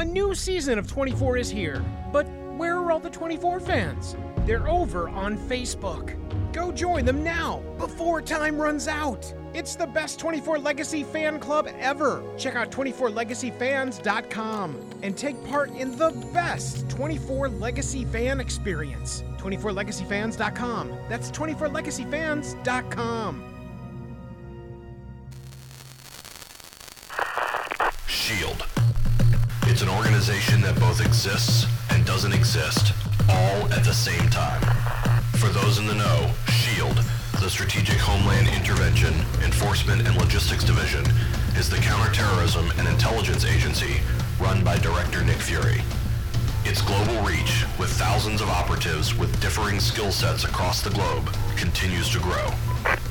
[0.00, 4.16] A new season of 24 is here, but where are all the 24 fans?
[4.46, 6.16] They're over on Facebook.
[6.54, 9.30] Go join them now before time runs out.
[9.52, 12.24] It's the best 24 Legacy fan club ever.
[12.38, 19.22] Check out 24legacyfans.com and take part in the best 24 Legacy fan experience.
[19.36, 20.98] 24legacyfans.com.
[21.10, 23.44] That's 24legacyfans.com.
[28.06, 28.69] SHIELD.
[29.80, 32.92] It's an organization that both exists and doesn't exist,
[33.30, 34.60] all at the same time.
[35.38, 37.00] For those in the know, SHIELD,
[37.40, 41.06] the Strategic Homeland Intervention, Enforcement and Logistics Division,
[41.56, 44.02] is the counterterrorism and intelligence agency
[44.38, 45.80] run by Director Nick Fury.
[46.66, 52.10] Its global reach, with thousands of operatives with differing skill sets across the globe, continues
[52.10, 52.52] to grow.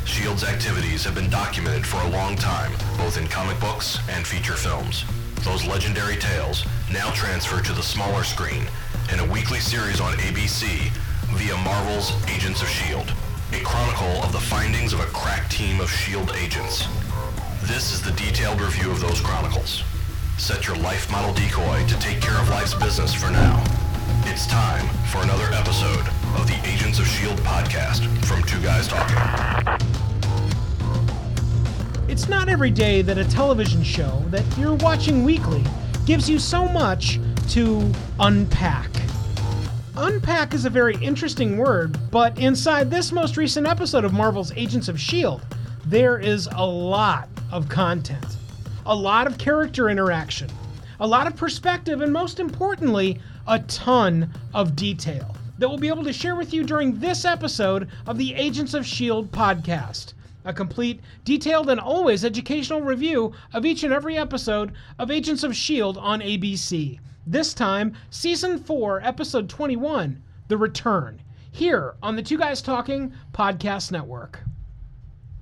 [0.05, 4.53] SHIELD's activities have been documented for a long time, both in comic books and feature
[4.53, 5.03] films.
[5.43, 8.67] Those legendary tales now transfer to the smaller screen
[9.11, 10.91] in a weekly series on ABC
[11.31, 13.13] via Marvel's Agents of S.H.I.E.L.D.,
[13.53, 16.33] a chronicle of the findings of a crack team of S.H.I.E.L.D.
[16.37, 16.87] agents.
[17.63, 19.83] This is the detailed review of those chronicles.
[20.37, 23.63] Set your life model decoy to take care of life's business for now.
[24.25, 27.41] It's time for another episode of the Agents of S.H.I.E.L.D.
[27.43, 30.08] podcast from Two Guys Talking.
[32.09, 35.63] It's not every day that a television show that you're watching weekly
[36.07, 38.89] gives you so much to unpack.
[39.95, 44.87] Unpack is a very interesting word, but inside this most recent episode of Marvel's Agents
[44.87, 45.43] of S.H.I.E.L.D.,
[45.85, 48.37] there is a lot of content,
[48.87, 50.49] a lot of character interaction,
[50.99, 56.03] a lot of perspective, and most importantly, a ton of detail that we'll be able
[56.05, 59.29] to share with you during this episode of the Agents of S.H.I.E.L.D.
[59.29, 60.13] podcast.
[60.49, 65.51] A complete, detailed, and always educational review of each and every episode of Agents of
[65.51, 65.99] S.H.I.E.L.D.
[65.99, 66.99] on ABC.
[67.27, 71.21] This time, Season 4, Episode 21 The Return,
[71.51, 74.39] here on the Two Guys Talking Podcast Network.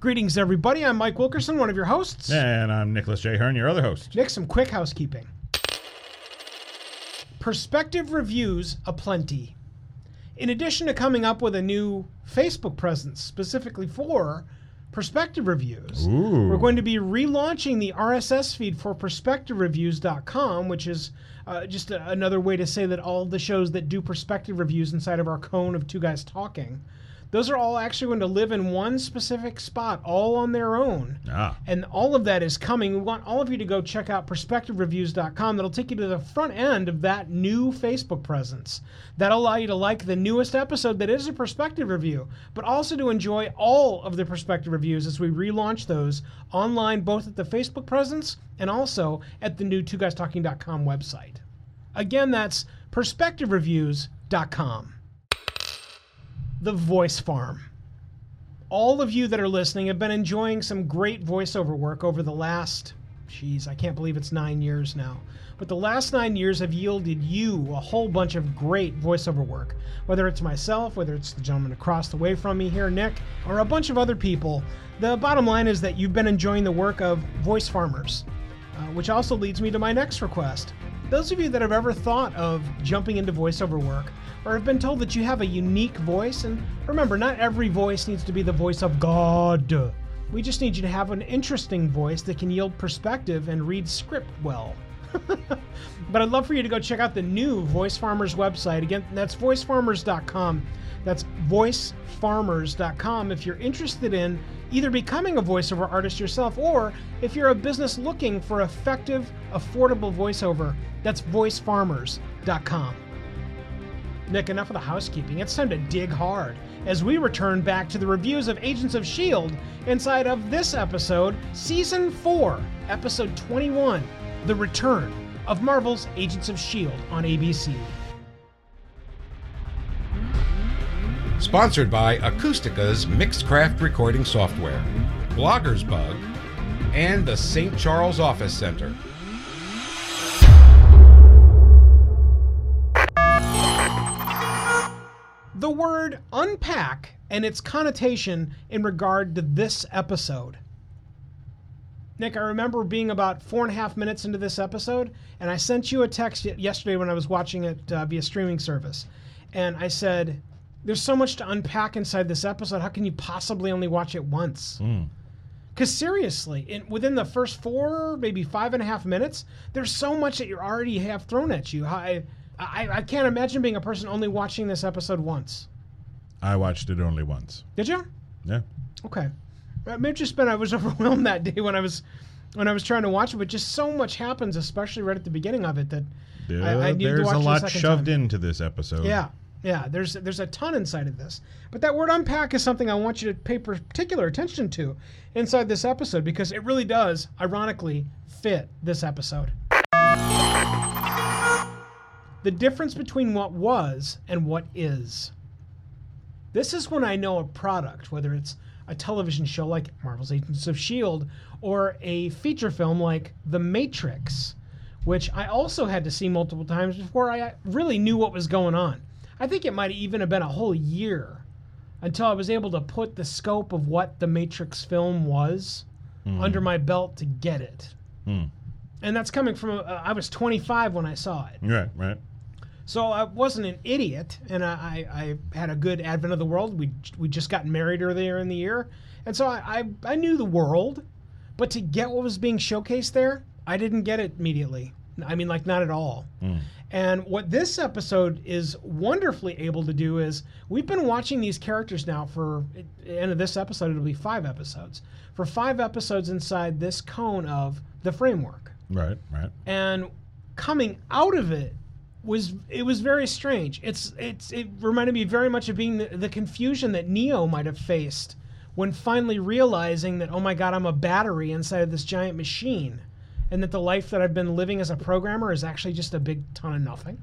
[0.01, 0.83] Greetings, everybody.
[0.83, 2.29] I'm Mike Wilkerson, one of your hosts.
[2.29, 3.37] And I'm Nicholas J.
[3.37, 4.13] Hearn, your other host.
[4.13, 5.25] Nick, some quick housekeeping.
[7.39, 9.55] Perspective reviews aplenty.
[10.35, 14.43] In addition to coming up with a new Facebook presence specifically for
[14.91, 16.49] perspective reviews, Ooh.
[16.49, 21.11] we're going to be relaunching the RSS feed for perspectivereviews.com, which is
[21.45, 24.93] uh, just a, another way to say that all the shows that do perspective reviews
[24.93, 26.81] inside of our cone of two guys talking,
[27.31, 31.19] those are all actually going to live in one specific spot, all on their own.
[31.29, 31.57] Ah.
[31.67, 32.93] And all of that is coming.
[32.93, 35.57] We want all of you to go check out perspectivereviews.com.
[35.57, 38.79] That'll take you to the front end of that new Facebook presence.
[39.17, 42.95] That'll allow you to like the newest episode that is a perspective review, but also
[42.95, 46.21] to enjoy all of the perspective reviews as we relaunch those
[46.53, 51.35] online, both at the Facebook presence and also at the new two guys talking.com website.
[51.93, 54.93] Again, that's perspectivereviews.com.
[56.61, 57.61] The Voice Farm
[58.69, 62.31] all of you that are listening have been enjoying some great voiceover work over the
[62.31, 62.95] last,
[63.27, 65.21] geez, I can't believe it's nine years now.
[65.57, 69.77] But the last nine years have yielded you a whole bunch of great voiceover work.
[70.05, 73.13] Whether it's myself, whether it's the gentleman across the way from me here, Nick,
[73.47, 74.61] or a bunch of other people,
[74.99, 78.25] the bottom line is that you've been enjoying the work of voice farmers,
[78.77, 80.73] uh, which also leads me to my next request.
[81.09, 84.11] Those of you that have ever thought of jumping into voiceover work,
[84.47, 88.07] or have been told that you have a unique voice, and remember, not every voice
[88.07, 89.93] needs to be the voice of God.
[90.31, 93.89] We just need you to have an interesting voice that can yield perspective and read
[93.89, 94.73] script well.
[95.27, 98.83] but I'd love for you to go check out the new Voice Farmers website.
[98.83, 100.65] Again, that's voicefarmers.com.
[101.03, 104.39] That's voicefarmers.com if you're interested in
[104.71, 110.13] either becoming a voiceover artist yourself or if you're a business looking for effective, affordable
[110.13, 112.95] voiceover, that's voicefarmers.com.
[114.29, 115.39] Nick, enough of the housekeeping.
[115.39, 119.03] It's time to dig hard as we return back to the reviews of Agents of
[119.03, 119.55] S.H.I.E.L.D.
[119.85, 124.03] inside of this episode, Season 4, Episode 21
[124.45, 125.13] The Return
[125.47, 127.03] of Marvel's Agents of S.H.I.E.L.D.
[127.09, 127.73] on ABC.
[131.39, 134.83] Sponsored by Acoustica's Mixcraft Recording Software,
[135.29, 136.17] Blogger's Bug,
[136.93, 137.77] and the St.
[137.77, 138.93] Charles Office Center.
[145.57, 150.57] The word unpack and its connotation in regard to this episode.
[152.19, 155.57] Nick, I remember being about four and a half minutes into this episode, and I
[155.57, 159.07] sent you a text yesterday when I was watching it uh, via streaming service.
[159.53, 160.39] And I said,
[160.85, 162.81] There's so much to unpack inside this episode.
[162.81, 164.79] How can you possibly only watch it once?
[165.73, 170.15] Because seriously, in, within the first four, maybe five and a half minutes, there's so
[170.15, 171.85] much that you already have thrown at you.
[171.85, 172.23] I,
[172.59, 175.67] I, I can't imagine being a person only watching this episode once.
[176.41, 177.63] I watched it only once.
[177.75, 178.05] Did you?
[178.45, 178.61] Yeah.
[179.05, 179.29] Okay.
[179.87, 182.03] Uh, it may just been I was overwhelmed that day when I was
[182.53, 185.23] when I was trying to watch it, but just so much happens, especially right at
[185.23, 186.03] the beginning of it, that
[186.49, 188.21] I, I needed to There's watch a lot shoved time.
[188.23, 189.05] into this episode.
[189.05, 189.27] Yeah,
[189.63, 189.87] yeah.
[189.89, 193.21] There's there's a ton inside of this, but that word unpack is something I want
[193.21, 194.95] you to pay particular attention to
[195.35, 198.05] inside this episode because it really does, ironically,
[198.41, 199.51] fit this episode.
[202.43, 205.31] The difference between what was and what is.
[206.53, 208.57] This is when I know a product, whether it's
[208.87, 211.27] a television show like Marvel's Agents of S.H.I.E.L.D.
[211.61, 214.55] Or a feature film like The Matrix,
[215.03, 218.75] which I also had to see multiple times before I really knew what was going
[218.75, 219.01] on.
[219.39, 221.43] I think it might even have been a whole year
[222.01, 225.85] until I was able to put the scope of what The Matrix film was
[226.23, 226.41] hmm.
[226.41, 227.93] under my belt to get it.
[228.25, 228.45] Hmm.
[229.01, 231.59] And that's coming from, uh, I was 25 when I saw it.
[231.61, 232.17] Right, right.
[232.85, 236.45] So I wasn't an idiot, and I, I, I had a good advent of the
[236.45, 236.79] world.
[236.79, 238.87] We we just got married earlier in the year,
[239.25, 239.57] and so I,
[240.05, 241.03] I I knew the world,
[241.57, 244.93] but to get what was being showcased there, I didn't get it immediately.
[245.25, 246.25] I mean, like not at all.
[246.89, 252.07] And what this episode is wonderfully able to do is we've been watching these characters
[252.07, 252.63] now for
[253.05, 255.01] end of this episode it'll be five episodes
[255.33, 259.49] for five episodes inside this cone of the framework Right, right.
[259.65, 260.09] and
[260.55, 261.73] coming out of it
[262.23, 263.79] was it was very strange.
[263.83, 267.65] It's it's it reminded me very much of being the, the confusion that Neo might
[267.65, 268.35] have faced
[268.75, 272.99] when finally realizing that oh my god I'm a battery inside of this giant machine,
[273.49, 276.19] and that the life that I've been living as a programmer is actually just a
[276.19, 277.17] big ton of nothing.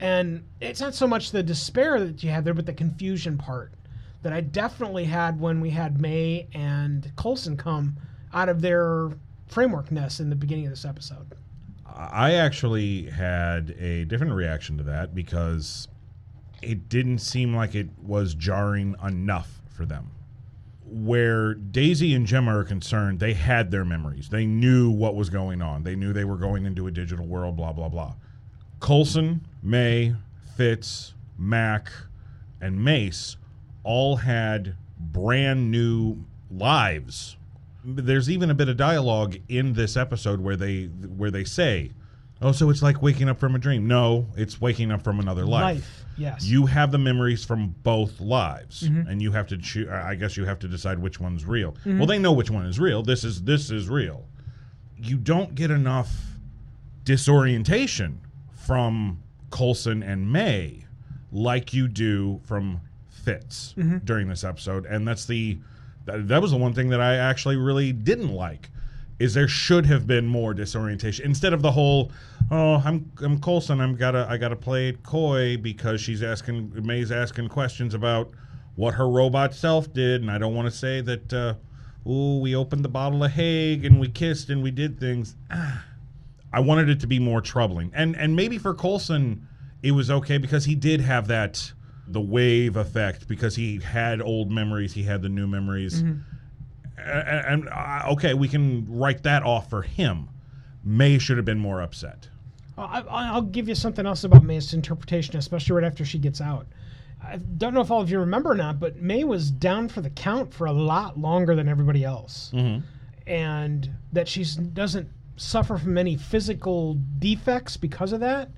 [0.00, 3.72] And it's not so much the despair that you had there, but the confusion part
[4.22, 7.96] that I definitely had when we had May and Coulson come
[8.32, 9.10] out of their
[9.50, 11.34] framework nest in the beginning of this episode.
[11.86, 15.88] I actually had a different reaction to that because
[16.62, 20.10] it didn't seem like it was jarring enough for them.
[20.84, 24.28] Where Daisy and Jemma are concerned, they had their memories.
[24.28, 25.82] They knew what was going on.
[25.82, 28.14] They knew they were going into a digital world, blah, blah, blah.
[28.80, 30.14] Coulson, May,
[30.56, 31.90] Fitz, Mack,
[32.60, 33.36] and Mace
[33.84, 37.36] all had brand new lives.
[37.84, 41.92] There's even a bit of dialogue in this episode where they where they say,
[42.42, 45.46] "Oh, so it's like waking up from a dream." No, it's waking up from another
[45.46, 45.76] life.
[45.76, 46.44] Life, yes.
[46.44, 49.08] You have the memories from both lives, mm-hmm.
[49.08, 49.88] and you have to choose.
[49.88, 51.72] I guess you have to decide which one's real.
[51.72, 51.98] Mm-hmm.
[51.98, 53.02] Well, they know which one is real.
[53.02, 54.26] This is this is real.
[54.96, 56.12] You don't get enough
[57.04, 58.20] disorientation
[58.54, 60.84] from Coulson and May
[61.32, 63.98] like you do from Fitz mm-hmm.
[64.04, 65.58] during this episode, and that's the
[66.16, 68.70] that, was the one thing that I actually really didn't like.
[69.18, 72.10] Is there should have been more disorientation instead of the whole,
[72.50, 77.12] oh, I'm I'm Coulson, I'm gotta I gotta play it coy because she's asking May's
[77.12, 78.30] asking questions about
[78.76, 81.32] what her robot self did, and I don't want to say that.
[81.32, 81.54] Uh,
[82.06, 85.36] oh, we opened the bottle of Haig and we kissed and we did things.
[86.52, 87.92] I wanted it to be more troubling.
[87.94, 89.46] And and maybe for Coulson
[89.82, 91.72] it was okay because he did have that
[92.12, 96.02] the wave effect because he had old memories, he had the new memories.
[96.98, 100.28] A- a- And, uh, okay, we can write that off for him.
[100.84, 102.28] May should have been more upset.
[102.76, 106.66] I, I'll give you something else about May's interpretation, especially right after she gets out.
[107.22, 110.00] I don't know if all of you remember or not, but May was down for
[110.00, 112.50] the count for a lot longer than everybody else,
[113.26, 118.48] and that she doesn't suffer from any physical defects because of that.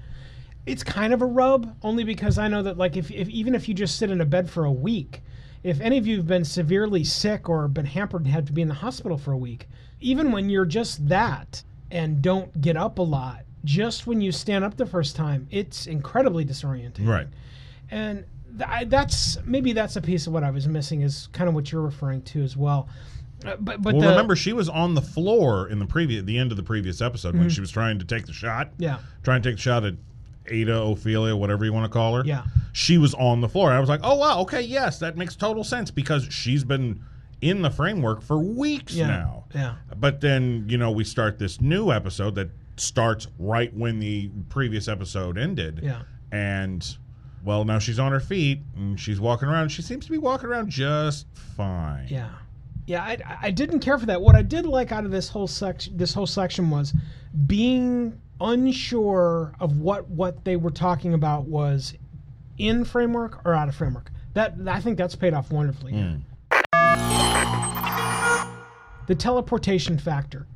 [0.67, 3.69] It's kind of a rub, only because I know that like if, if even if
[3.69, 5.23] you just sit in a bed for a week,
[5.63, 8.63] if any of you have been severely sick or been hampered and had to be
[8.63, 9.69] in the hospital for a week,
[10.01, 14.65] even when you're just that and don't get up a lot, just when you stand
[14.65, 17.07] up the first time, it's incredibly disorienting.
[17.07, 17.29] Right.
[17.91, 18.25] And
[18.59, 21.55] th- I, that's maybe that's a piece of what I was missing is kind of
[21.55, 22.89] what you're referring to as well.
[23.45, 26.39] Uh, but but Well, the, remember she was on the floor in the previous the
[26.39, 28.71] end of the previous episode when she was trying to take the shot.
[28.79, 29.95] yeah Trying to take the shot at
[30.49, 32.25] Ada, Ophelia, whatever you want to call her.
[32.25, 32.45] Yeah.
[32.73, 33.71] She was on the floor.
[33.71, 37.05] I was like, oh, wow, okay, yes, that makes total sense because she's been
[37.41, 39.45] in the framework for weeks yeah now.
[39.55, 44.31] yeah But then, you know, we start this new episode that starts right when the
[44.49, 45.81] previous episode ended.
[45.83, 46.03] Yeah.
[46.31, 46.87] And,
[47.45, 49.71] well, now she's on her feet and she's walking around.
[49.71, 52.07] She seems to be walking around just fine.
[52.09, 52.31] yeah
[52.87, 54.21] yeah I, I didn't care for that.
[54.21, 56.93] What I did like out of this whole section this whole section was
[57.47, 61.95] being unsure of what what they were talking about was
[62.59, 64.11] in framework or out of framework.
[64.35, 65.93] That I think that's paid off wonderfully.
[65.93, 66.19] here.
[69.07, 70.47] the teleportation factor.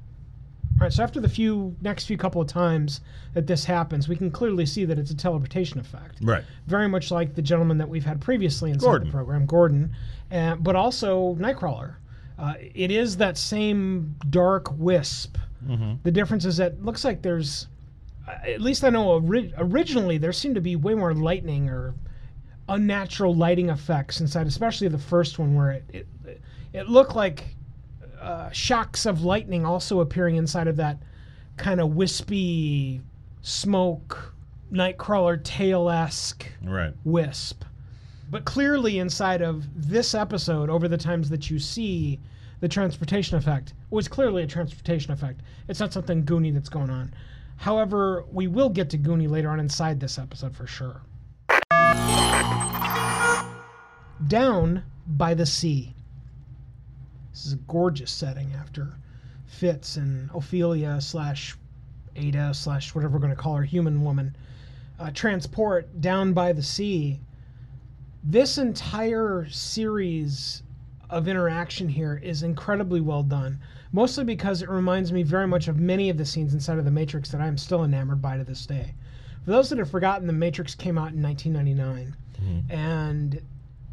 [0.78, 3.00] All right, so after the few next few couple of times
[3.32, 6.18] that this happens, we can clearly see that it's a teleportation effect.
[6.20, 6.44] Right.
[6.66, 9.08] Very much like the gentleman that we've had previously inside Gordon.
[9.08, 9.96] the program, Gordon,
[10.30, 11.94] uh, but also Nightcrawler.
[12.38, 15.38] Uh, it is that same dark wisp.
[16.04, 17.66] The difference is that it looks like there's,
[18.28, 21.94] at least I know ori- originally there seemed to be way more lightning or
[22.68, 25.84] unnatural lighting effects inside, especially the first one where it
[26.24, 26.40] it,
[26.72, 27.56] it looked like
[28.20, 30.98] uh, shocks of lightning also appearing inside of that
[31.56, 33.00] kind of wispy
[33.42, 34.34] smoke
[34.72, 36.92] nightcrawler tail esque Right.
[37.04, 37.62] wisp.
[38.28, 42.18] But clearly, inside of this episode, over the times that you see
[42.58, 45.40] the transportation effect, was clearly a transportation effect.
[45.68, 47.14] It's not something Goonie that's going on.
[47.56, 51.02] However, we will get to Goonie later on inside this episode for sure.
[54.26, 55.94] Down by the sea.
[57.32, 58.96] This is a gorgeous setting after
[59.46, 61.56] Fitz and Ophelia slash
[62.16, 64.36] Ada slash whatever we're going to call her, human woman,
[64.98, 67.20] uh, transport down by the sea.
[68.24, 70.62] This entire series
[71.10, 73.58] of interaction here is incredibly well done,
[73.92, 76.90] mostly because it reminds me very much of many of the scenes inside of The
[76.90, 78.94] Matrix that I'm still enamored by to this day.
[79.44, 82.72] For those that have forgotten, The Matrix came out in 1999, mm-hmm.
[82.72, 83.40] and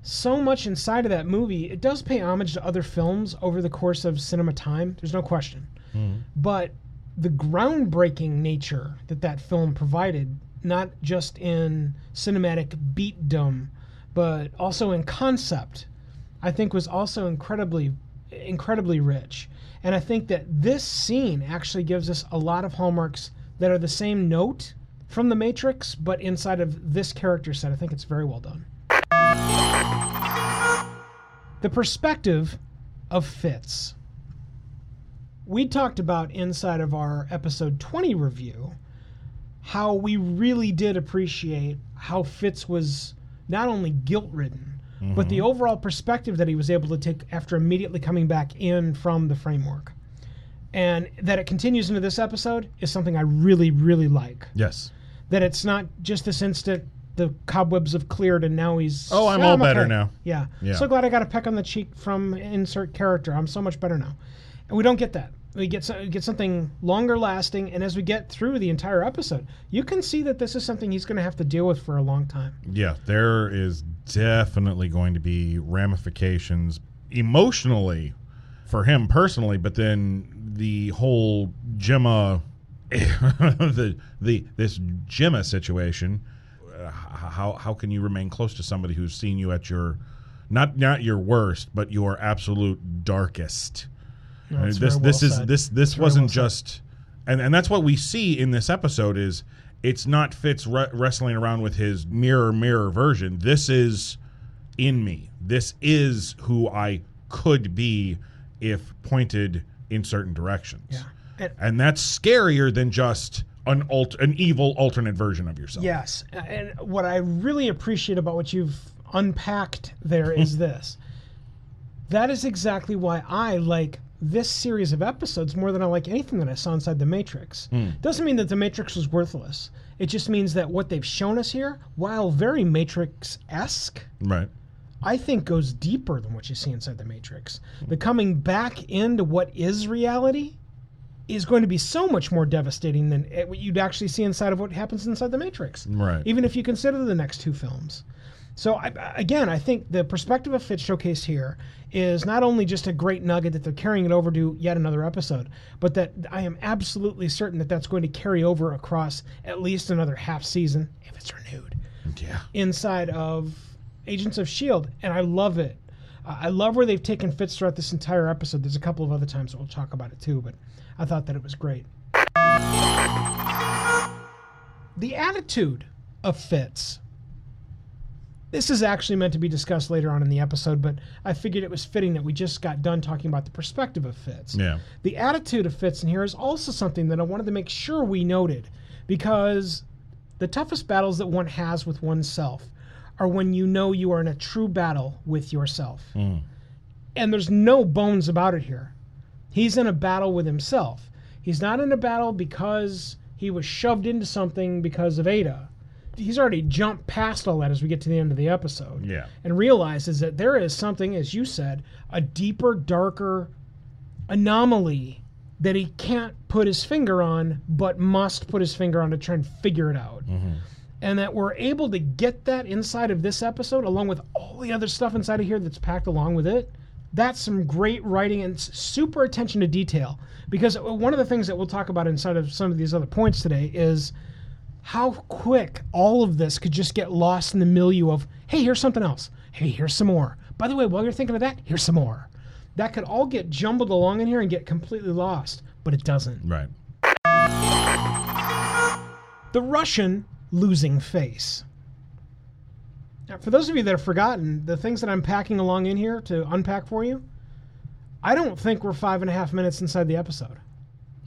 [0.02, 3.70] so much inside of that movie, it does pay homage to other films over the
[3.70, 4.98] course of cinema time.
[5.00, 5.66] There's no question.
[5.96, 6.20] Mm-hmm.
[6.36, 6.72] But
[7.18, 13.70] the groundbreaking nature that that film provided, not just in cinematic beatdom,
[14.14, 15.86] but also in concept,
[16.44, 17.94] I think was also incredibly,
[18.30, 19.50] incredibly rich.
[19.82, 23.78] And I think that this scene actually gives us a lot of hallmarks that are
[23.78, 24.74] the same note
[25.08, 27.72] from The Matrix, but inside of this character set.
[27.72, 28.66] I think it's very well done.
[31.62, 32.58] The perspective
[33.10, 33.96] of Fitz.
[35.46, 38.76] We talked about inside of our episode 20 review
[39.62, 43.14] how we really did appreciate how Fitz was
[43.48, 44.73] not only guilt ridden,
[45.16, 45.46] but the mm-hmm.
[45.46, 49.36] overall perspective that he was able to take after immediately coming back in from the
[49.36, 49.92] framework.
[50.74, 54.48] And that it continues into this episode is something I really, really like.
[54.56, 54.92] Yes.
[55.30, 56.84] That it's not just this instant,
[57.16, 59.12] the cobwebs have cleared and now he's.
[59.12, 60.48] Oh, I'm "Yeah, all better now." Yeah.
[60.62, 60.76] Yeah.
[60.76, 63.34] So glad I got a peck on the cheek from insert character.
[63.34, 64.16] I'm so much better now.
[64.68, 65.32] And we don't get that.
[65.56, 69.84] We get get something longer lasting, and as we get through the entire episode, you
[69.84, 72.02] can see that this is something he's going to have to deal with for a
[72.02, 72.56] long time.
[72.72, 76.80] Yeah, there is definitely going to be ramifications
[77.12, 78.14] emotionally
[78.66, 82.42] for him personally, but then the whole Jemma,
[82.90, 86.24] the the this Jemma situation.
[86.76, 90.00] Uh, how how can you remain close to somebody who's seen you at your
[90.50, 93.88] not not your worst, but your absolute darkest?
[94.60, 95.48] I this this well is said.
[95.48, 96.82] this this wasn't well just
[97.28, 99.44] and and that's what we see in this episode is
[99.82, 103.40] it's not Fitz re- wrestling around with his mirror mirror version.
[103.40, 104.18] This is
[104.78, 105.30] in me.
[105.42, 108.18] This is who I could be
[108.62, 110.86] if pointed in certain directions.
[110.90, 111.04] Yeah.
[111.40, 115.84] And- And that's scarier than just an alt- an evil alternate version of yourself.
[115.84, 118.78] Yes, and what I really appreciate about what you've
[119.14, 120.98] unpacked there is this.
[122.10, 124.00] That is exactly why I like
[124.32, 127.68] this series of episodes more than I like anything that I saw inside the Matrix.
[127.68, 127.90] Hmm.
[128.02, 129.70] Doesn't mean that the Matrix was worthless.
[130.00, 134.50] It just means that what they've shown us here, while very Matrix esque, Right.
[135.06, 137.60] I think goes deeper than what you see inside the Matrix.
[137.88, 140.54] The coming back into what is reality
[141.28, 144.60] is going to be so much more devastating than what you'd actually see inside of
[144.60, 145.88] what happens inside the Matrix.
[145.88, 146.22] Right.
[146.26, 148.04] Even if you consider the next two films.
[148.56, 151.58] So I, again, I think the perspective of Fitz showcased here
[151.92, 155.04] is not only just a great nugget that they're carrying it over to yet another
[155.04, 159.62] episode, but that I am absolutely certain that that's going to carry over across at
[159.62, 161.76] least another half season if it's renewed
[162.18, 162.40] Yeah.
[162.54, 163.54] inside of
[164.06, 165.78] Agents of Shield, and I love it.
[166.26, 168.64] Uh, I love where they've taken Fitz throughout this entire episode.
[168.64, 170.56] There's a couple of other times that we'll talk about it too, but
[171.00, 171.86] I thought that it was great.
[174.98, 175.86] The attitude
[176.24, 177.00] of Fitz.
[178.54, 181.64] This is actually meant to be discussed later on in the episode, but I figured
[181.64, 184.54] it was fitting that we just got done talking about the perspective of Fitz.
[184.54, 184.78] Yeah.
[185.02, 188.04] The attitude of Fitz in here is also something that I wanted to make sure
[188.04, 188.70] we noted
[189.08, 189.82] because
[190.38, 192.62] the toughest battles that one has with oneself
[193.18, 196.04] are when you know you are in a true battle with yourself.
[196.14, 196.38] Hmm.
[197.16, 198.94] And there's no bones about it here.
[199.50, 201.10] He's in a battle with himself.
[201.42, 205.70] He's not in a battle because he was shoved into something because of Ada.
[206.16, 209.06] He's already jumped past all that as we get to the end of the episode
[209.06, 209.26] Yeah.
[209.44, 213.50] and realizes that there is something, as you said, a deeper, darker
[214.30, 215.22] anomaly
[215.60, 219.36] that he can't put his finger on, but must put his finger on to try
[219.36, 220.26] and figure it out.
[220.28, 220.54] Mm-hmm.
[221.02, 224.72] And that we're able to get that inside of this episode, along with all the
[224.72, 226.72] other stuff inside of here that's packed along with it.
[227.14, 230.18] That's some great writing and super attention to detail.
[230.50, 232.94] Because uh, one of the things that we'll talk about inside of some of these
[232.94, 234.14] other points today is
[234.84, 238.80] how quick all of this could just get lost in the milieu of, hey, here's
[238.80, 239.32] something else.
[239.52, 240.38] Hey, here's some more.
[240.58, 242.30] By the way, while you're thinking of that, here's some more.
[242.76, 246.42] That could all get jumbled along in here and get completely lost, but it doesn't.
[246.44, 246.68] Right.
[249.54, 251.64] The Russian losing face.
[253.30, 255.96] Now, for those of you that have forgotten, the things that I'm packing along in
[255.96, 257.24] here to unpack for you,
[258.22, 260.58] I don't think we're five and a half minutes inside the episode.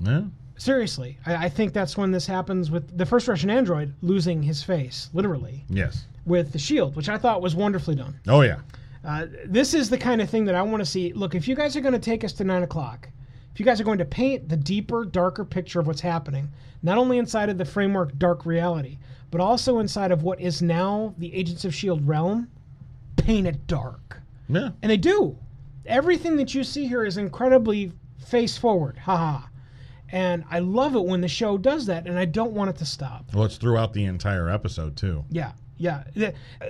[0.01, 0.25] Yeah.
[0.57, 4.63] Seriously, I, I think that's when this happens with the first Russian android losing his
[4.63, 6.07] face, literally, Yes.
[6.25, 8.19] with the shield, which I thought was wonderfully done.
[8.27, 8.61] Oh yeah.
[9.05, 11.13] Uh, this is the kind of thing that I want to see.
[11.13, 13.09] Look, if you guys are going to take us to nine o'clock,
[13.53, 16.49] if you guys are going to paint the deeper, darker picture of what's happening,
[16.83, 18.99] not only inside of the framework dark reality,
[19.31, 22.03] but also inside of what is now the Agents of S.H.I.E.L.D.
[22.05, 22.49] Realm,
[23.17, 24.21] paint it dark.
[24.49, 24.71] Yeah.
[24.83, 25.37] And they do.
[25.87, 28.99] Everything that you see here is incredibly face forward.
[28.99, 29.47] Haha.
[30.11, 32.85] And I love it when the show does that, and I don't want it to
[32.87, 33.27] stop.
[33.35, 35.25] Well, it's throughout the entire episode too.
[35.31, 36.05] Yeah, yeah.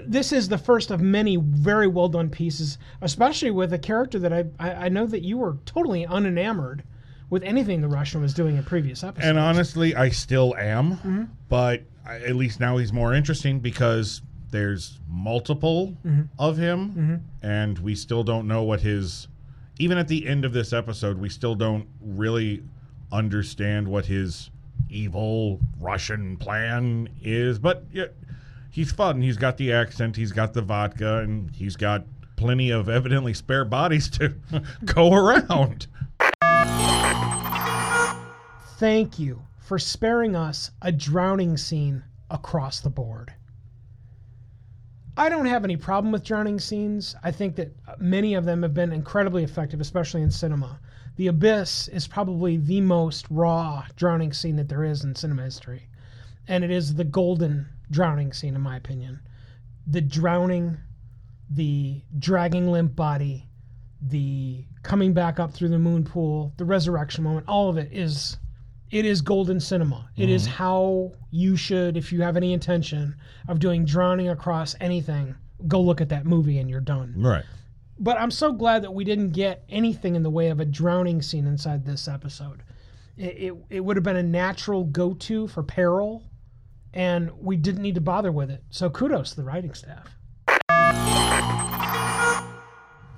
[0.07, 4.33] This is the first of many very well done pieces, especially with a character that
[4.33, 6.83] I, I, know that you were totally unenamored
[7.29, 9.29] with anything the Russian was doing in previous episodes.
[9.29, 11.25] And honestly, I still am, Mm-hmm.
[11.49, 16.23] but at least now he's more interesting because there's multiple Mm-hmm.
[16.39, 19.29] of him, and we still don't know what his.
[19.79, 22.63] Even at the end of this episode, we still don't really
[23.17, 24.51] understand what his
[24.89, 27.59] evil Russian plan is.
[27.59, 28.07] But yeah,
[28.71, 29.23] he's fun.
[29.23, 32.05] He's got the accent, he's got the vodka, and he's got
[32.37, 34.35] plenty of evidently spare bodies to
[34.85, 35.87] go around.
[38.79, 43.33] Thank you for sparing us a drowning scene across the board.
[45.17, 47.17] I don't have any problem with drowning scenes.
[47.25, 50.79] I think that many of them have been incredibly effective, especially in cinema.
[51.17, 55.89] The Abyss is probably the most raw drowning scene that there is in cinema history.
[56.47, 59.21] And it is the golden drowning scene, in my opinion.
[59.87, 60.79] The drowning,
[61.51, 63.49] the dragging limp body,
[64.03, 68.37] the coming back up through the moon pool, the resurrection moment, all of it is
[68.91, 70.09] it is golden cinema.
[70.17, 70.53] It is mm-hmm.
[70.53, 73.17] how you should, if you have any intention
[73.49, 75.35] of doing drowning across anything,
[75.67, 77.15] go look at that movie and you're done.
[77.17, 77.45] Right.
[77.99, 81.23] But I'm so glad that we didn't get anything in the way of a drowning
[81.23, 82.63] scene inside this episode.
[83.17, 86.23] It, it, it would have been a natural go to for peril,
[86.93, 88.63] and we didn't need to bother with it.
[88.71, 90.17] So kudos to the writing staff.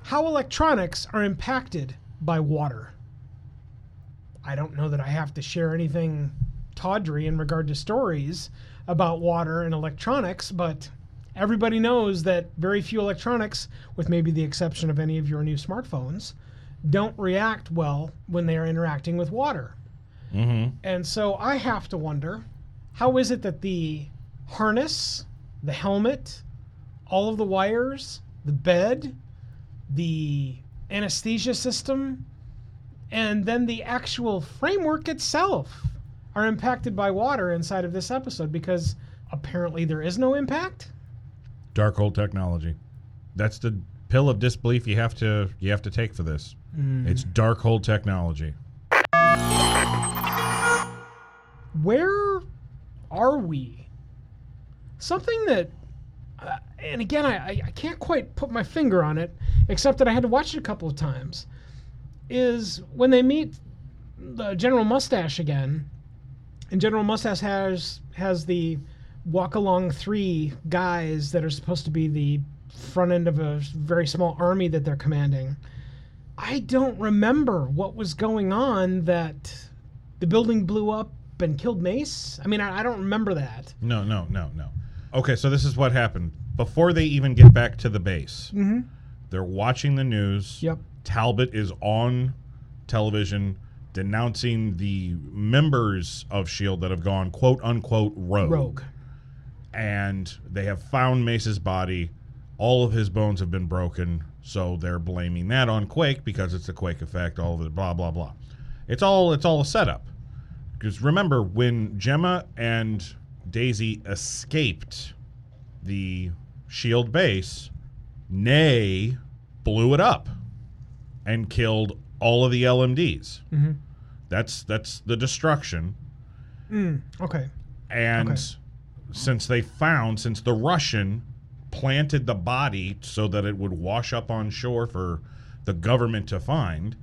[0.03, 2.93] How electronics are impacted by water.
[4.43, 6.31] I don't know that I have to share anything
[6.73, 8.49] tawdry in regard to stories
[8.87, 10.89] about water and electronics, but
[11.39, 15.55] everybody knows that very few electronics, with maybe the exception of any of your new
[15.55, 16.33] smartphones,
[16.89, 19.73] don't react well when they are interacting with water.
[20.33, 20.75] Mm-hmm.
[20.83, 22.43] And so I have to wonder
[22.93, 24.05] how is it that the
[24.47, 25.25] harness,
[25.63, 26.43] the helmet,
[27.07, 29.15] all of the wires, the bed,
[29.89, 30.55] the
[30.91, 32.25] anesthesia system,
[33.11, 35.87] and then the actual framework itself
[36.35, 38.95] are impacted by water inside of this episode because
[39.31, 40.91] apparently there is no impact.
[41.79, 42.75] Dark hole technology.
[43.37, 43.73] That's the
[44.09, 46.57] pill of disbelief you have to you have to take for this.
[46.77, 48.53] It's Darkhold technology.
[51.81, 52.41] Where
[53.09, 53.87] are we?
[54.97, 55.69] Something that,
[56.39, 59.33] uh, and again, I, I- I can't quite put my finger on it,
[59.69, 61.47] except that I had to watch it a couple of times,
[62.29, 63.53] is when they meet
[64.17, 65.89] the General Mustache again,
[66.71, 68.77] and General Mustache has has the
[69.25, 72.39] walk along three guys that are supposed to be the
[72.91, 75.55] front end of a very small army that they're commanding.
[76.37, 79.53] I don't remember what was going on that
[80.19, 82.39] the building blew up and killed Mace.
[82.43, 83.73] I mean, I, I don't remember that.
[83.81, 84.69] No, no, no, no.
[85.13, 88.51] Okay, so this is what happened before they even get back to the base.
[88.53, 88.81] Mm-hmm.
[89.29, 90.61] They're watching the news.
[90.61, 90.79] Yep.
[91.03, 92.33] Talbot is on
[92.87, 93.57] television
[93.93, 98.51] denouncing the members of Shield that have gone quote unquote rogue.
[98.51, 98.81] Rogue.
[99.73, 102.09] And they have found Mace's body.
[102.57, 106.67] All of his bones have been broken, so they're blaming that on Quake because it's
[106.69, 107.39] a Quake effect.
[107.39, 108.33] All of it, blah blah blah.
[108.87, 110.07] It's all it's all a setup.
[110.73, 113.05] Because remember when Jemma and
[113.49, 115.13] Daisy escaped
[115.83, 116.31] the
[116.67, 117.69] Shield base,
[118.29, 119.17] Nay
[119.63, 120.29] blew it up
[121.25, 123.41] and killed all of the LMDs.
[123.53, 123.71] Mm-hmm.
[124.29, 125.95] That's that's the destruction.
[126.71, 127.49] Mm, okay.
[127.89, 128.41] And Okay.
[129.11, 131.23] Since they found, since the Russian
[131.71, 135.21] planted the body so that it would wash up on shore for
[135.65, 136.95] the government to find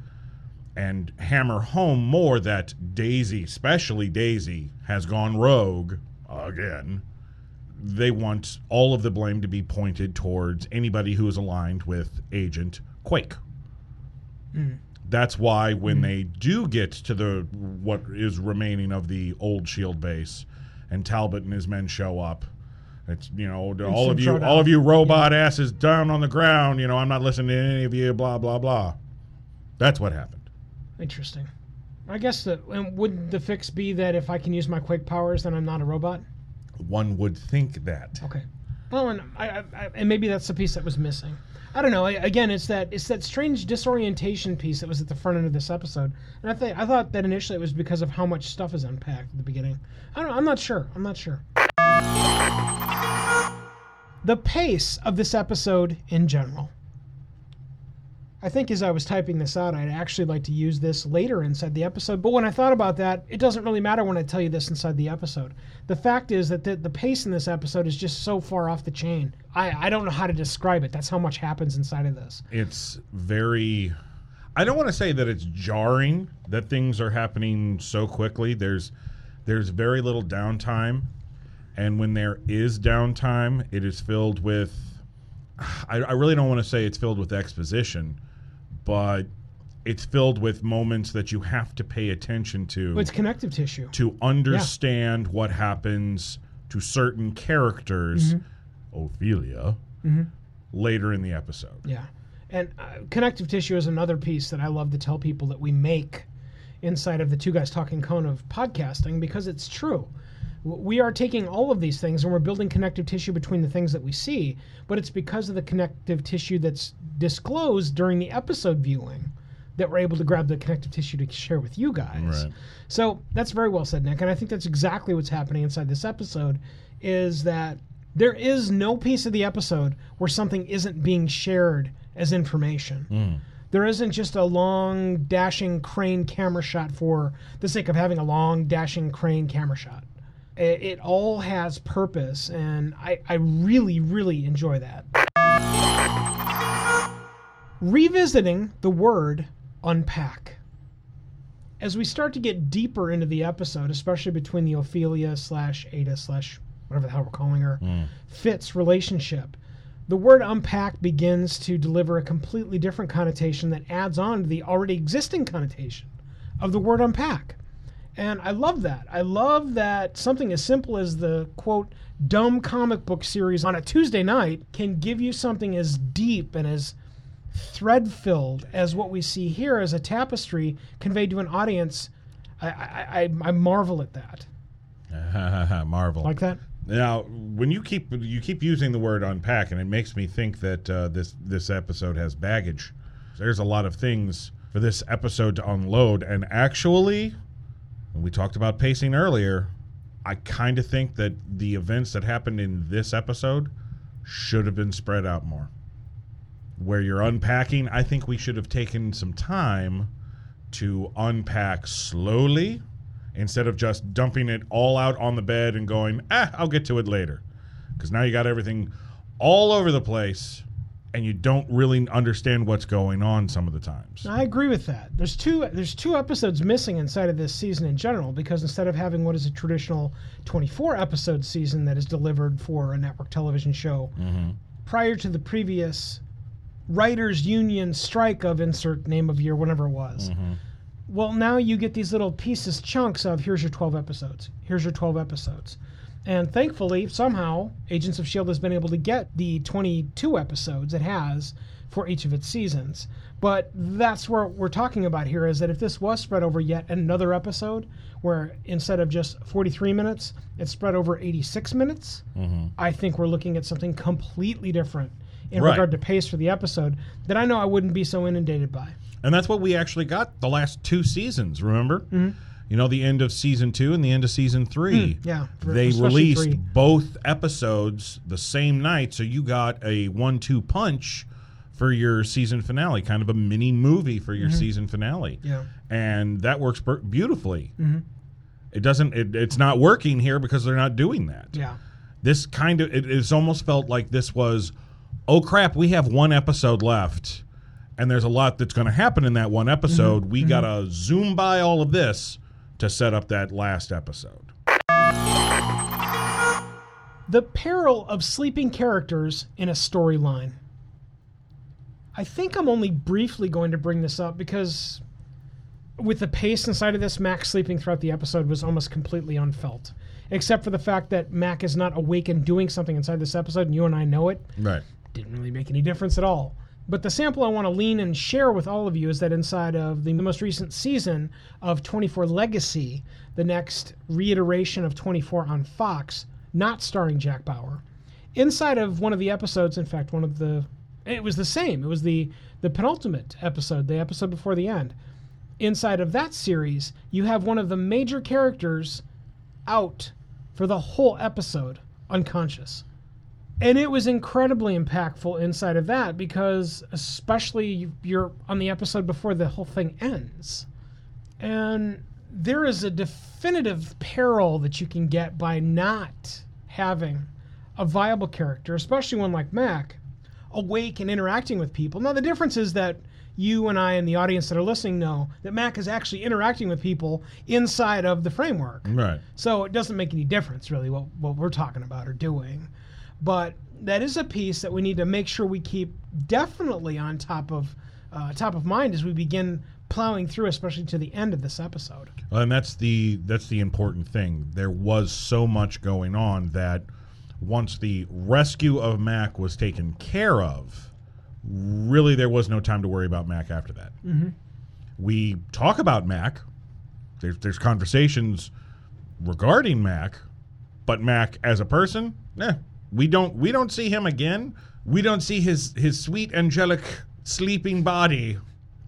[0.77, 5.95] and hammer home more that Daisy, especially Daisy, has gone rogue
[6.29, 7.03] again,
[7.83, 12.21] they want all of the blame to be pointed towards anybody who is aligned with
[12.33, 13.35] Agent Quake.
[14.53, 14.75] Hmm.
[15.09, 16.03] That's why when hmm.
[16.03, 20.45] they do get to the what is remaining of the old Shield base,
[20.91, 22.45] and Talbot and his men show up,
[23.09, 24.49] it's you know all of you, showdown.
[24.49, 26.81] all of you robot asses down on the ground.
[26.81, 28.13] You know I'm not listening to any of you.
[28.13, 28.95] Blah blah blah.
[29.79, 30.43] That's what happened.
[31.01, 31.47] Interesting.
[32.09, 35.43] I guess that would the fix be that if I can use my quake powers,
[35.43, 36.21] then I'm not a robot?
[36.89, 38.21] One would think that.
[38.25, 38.43] Okay.
[38.91, 41.37] Well, and I, I, I, and maybe that's the piece that was missing.
[41.77, 42.07] I don't know.
[42.07, 45.47] I, again, it's that it's that strange disorientation piece that was at the front end
[45.47, 46.11] of this episode,
[46.43, 48.85] and I think I thought that initially it was because of how much stuff is
[48.85, 49.79] unpacked at the beginning.
[50.15, 50.33] I don't.
[50.33, 50.87] I'm not sure.
[50.95, 51.43] I'm not sure.
[54.25, 56.71] The pace of this episode in general.
[58.47, 61.43] I think as I was typing this out, I'd actually like to use this later
[61.43, 62.23] inside the episode.
[62.23, 64.69] But when I thought about that, it doesn't really matter when I tell you this
[64.69, 65.53] inside the episode.
[65.89, 68.85] The fact is that the, the pace in this episode is just so far off
[68.85, 69.35] the chain.
[69.57, 70.93] I, I don't know how to describe it.
[70.93, 72.45] That's how much happens inside of this.
[72.53, 73.93] It's very.
[74.55, 78.55] I don't want to say that it's jarring that things are happening so quickly.
[78.55, 78.93] There's
[79.45, 81.03] there's very little downtime,
[81.77, 84.73] and when there is downtime, it is filled with.
[85.89, 88.21] I, I really don't want to say it's filled with exposition,
[88.87, 89.27] but
[89.85, 93.89] it's filled with moments that you have to pay attention to But it's connective tissue.
[93.91, 96.39] to understand what happens
[96.71, 98.35] to certain characters,
[98.95, 99.77] Ophelia,
[100.73, 101.85] later in the episode.
[101.85, 102.05] Yeah.
[102.51, 105.73] And uh, connective tissue is another piece that I love to tell people that we
[105.73, 106.25] make
[106.83, 110.09] inside of the Two Guys Talking Cone of podcasting because it's true.
[110.67, 113.93] We are taking all of these things and we're building connective tissue between the things
[113.93, 114.57] that we see,
[114.89, 119.25] but it's because of the connective tissue that's disclosed during the episode viewing
[119.77, 122.45] that we're able to grab the connective tissue to share with you guys.
[122.45, 122.53] Right.
[122.89, 124.21] So that's very well said, Nick.
[124.21, 126.59] And I think that's exactly what's happening inside this episode
[127.01, 127.79] is that
[128.17, 133.07] there is no piece of the episode where something isn't being shared as information.
[133.09, 133.35] Hmm.
[133.71, 138.25] There isn't just a long dashing crane camera shot for the sake of having a
[138.25, 140.03] long dashing crane camera shot.
[140.57, 145.05] It, it all has purpose, and I, I really, really enjoy that.
[147.81, 149.47] Revisiting the word
[149.85, 150.57] unpack
[151.81, 156.17] as we start to get deeper into the episode, especially between the Ophelia slash Ada
[156.17, 158.05] slash whatever the hell we're calling her, hmm.
[158.29, 159.57] Fitz relationship,
[160.09, 164.63] the word unpack begins to deliver a completely different connotation that adds on to the
[164.63, 166.09] already existing connotation
[166.61, 167.57] of the word unpack.
[168.17, 169.07] And I love that.
[169.11, 171.93] I love that something as simple as the quote,
[172.27, 176.67] dumb comic book series on a Tuesday night can give you something as deep and
[176.67, 176.95] as
[177.55, 182.11] thread filled as what we see here as a tapestry conveyed to an audience.
[182.61, 184.47] I, I, I, I marvel at that.
[185.87, 186.23] Marvel.
[186.23, 186.59] Like that?
[186.87, 190.61] Now, when you keep you keep using the word unpack, and it makes me think
[190.61, 192.93] that uh, this this episode has baggage.
[193.39, 197.35] There's a lot of things for this episode to unload, and actually,
[198.23, 199.69] we talked about pacing earlier,
[200.25, 203.71] I kind of think that the events that happened in this episode
[204.25, 205.71] should have been spread out more.
[206.79, 210.09] Where you're unpacking, I think we should have taken some time
[210.73, 212.83] to unpack slowly
[213.35, 216.85] instead of just dumping it all out on the bed and going, ah, I'll get
[216.87, 217.43] to it later.
[217.97, 218.93] Because now you got everything
[219.39, 220.63] all over the place
[221.15, 224.27] and you don't really understand what's going on some of the times.
[224.27, 225.17] I agree with that.
[225.17, 228.95] There's two there's two episodes missing inside of this season in general because instead of
[228.95, 230.13] having what is a traditional
[230.45, 234.51] 24 episode season that is delivered for a network television show mm-hmm.
[234.85, 236.21] prior to the previous
[236.89, 240.31] writers union strike of insert name of year whatever it was.
[240.31, 240.53] Mm-hmm.
[241.09, 244.51] Well, now you get these little pieces chunks of here's your 12 episodes.
[244.65, 245.79] Here's your 12 episodes.
[246.27, 248.49] And thankfully, somehow, Agents of S.H.I.E.L.D.
[248.51, 251.55] has been able to get the 22 episodes it has
[251.91, 253.07] for each of its seasons.
[253.41, 256.85] But that's what we're talking about here is that if this was spread over yet
[256.91, 257.87] another episode,
[258.23, 262.25] where instead of just 43 minutes, it's spread over 86 minutes,
[262.77, 265.13] I think we're looking at something completely different
[265.53, 265.71] in Right.
[265.71, 266.97] regard to pace for the episode
[267.29, 268.89] that I know I wouldn't be so inundated by.
[269.23, 272.01] And that's what we actually got the last two seasons, remember?
[272.01, 272.31] Mm-hmm.
[272.69, 275.15] You know, the end of season two and the end of season three.
[275.15, 276.55] Mm, yeah, They released three.
[276.55, 281.27] both episodes the same night, so you got a one two punch
[281.77, 284.59] for your season finale, kind of a mini movie for your mm-hmm.
[284.59, 285.39] season finale.
[285.43, 285.65] Yeah.
[285.91, 287.73] And that works beautifully.
[287.79, 287.99] Mm-hmm.
[288.73, 291.49] It doesn't, it, it's not working here because they're not doing that.
[291.53, 291.77] Yeah.
[292.23, 294.73] This kind of, it, it's almost felt like this was,
[295.29, 297.45] oh crap, we have one episode left.
[297.99, 300.23] And there's a lot that's going to happen in that one episode.
[300.25, 300.33] Mm-hmm.
[300.33, 302.39] We got to zoom by all of this
[302.79, 304.53] to set up that last episode.
[307.29, 310.53] The peril of sleeping characters in a storyline.
[312.17, 315.01] I think I'm only briefly going to bring this up because
[315.99, 319.93] with the pace inside of this, Mack sleeping throughout the episode was almost completely unfelt.
[320.31, 323.67] Except for the fact that Mack is not awake and doing something inside this episode,
[323.67, 324.41] and you and I know it.
[324.59, 324.83] Right.
[325.13, 326.57] Didn't really make any difference at all.
[326.89, 329.33] But the sample I want to lean and share with all of you is that
[329.33, 333.03] inside of the most recent season of 24 Legacy,
[333.35, 337.83] the next reiteration of 24 on Fox, not starring Jack Bauer,
[338.37, 340.65] inside of one of the episodes, in fact, one of the
[341.05, 341.85] it was the same.
[341.85, 344.95] It was the the penultimate episode, the episode before the end.
[345.59, 349.03] Inside of that series, you have one of the major characters
[349.67, 350.13] out
[350.55, 352.85] for the whole episode unconscious.
[353.61, 359.07] And it was incredibly impactful inside of that because, especially, you- you're on the episode
[359.07, 360.67] before the whole thing ends.
[361.41, 367.23] And there is a definitive peril that you can get by not having
[367.79, 369.97] a viable character, especially one like Mack,
[370.53, 372.01] awake and interacting with people.
[372.01, 372.97] Now, the difference is that
[373.39, 376.69] you and I and the audience that are listening know that Mack is actually interacting
[376.69, 378.87] with people inside of the framework.
[378.89, 379.21] Right.
[379.35, 382.67] So it doesn't make any difference really what, what we're talking about or doing.
[383.23, 385.95] But that is a piece that we need to make sure we keep
[386.27, 387.75] definitely on top of
[388.13, 391.61] uh, top of mind as we begin plowing through, especially to the end of this
[391.61, 392.11] episode.
[392.31, 394.47] Well, and that's the that's the important thing.
[394.55, 396.83] There was so much going on that
[397.41, 400.91] once the rescue of Mack was taken care of,
[401.45, 403.93] really there was no time to worry about Mack after that.
[404.99, 406.41] We talk about Mack.
[407.21, 408.51] There's there's conversations
[409.21, 410.19] regarding Mack,
[410.87, 412.55] but Mac as a person, eh,
[412.97, 414.55] we don't we don't see him again.
[414.85, 416.81] We don't see his his sweet angelic
[417.25, 418.39] sleeping body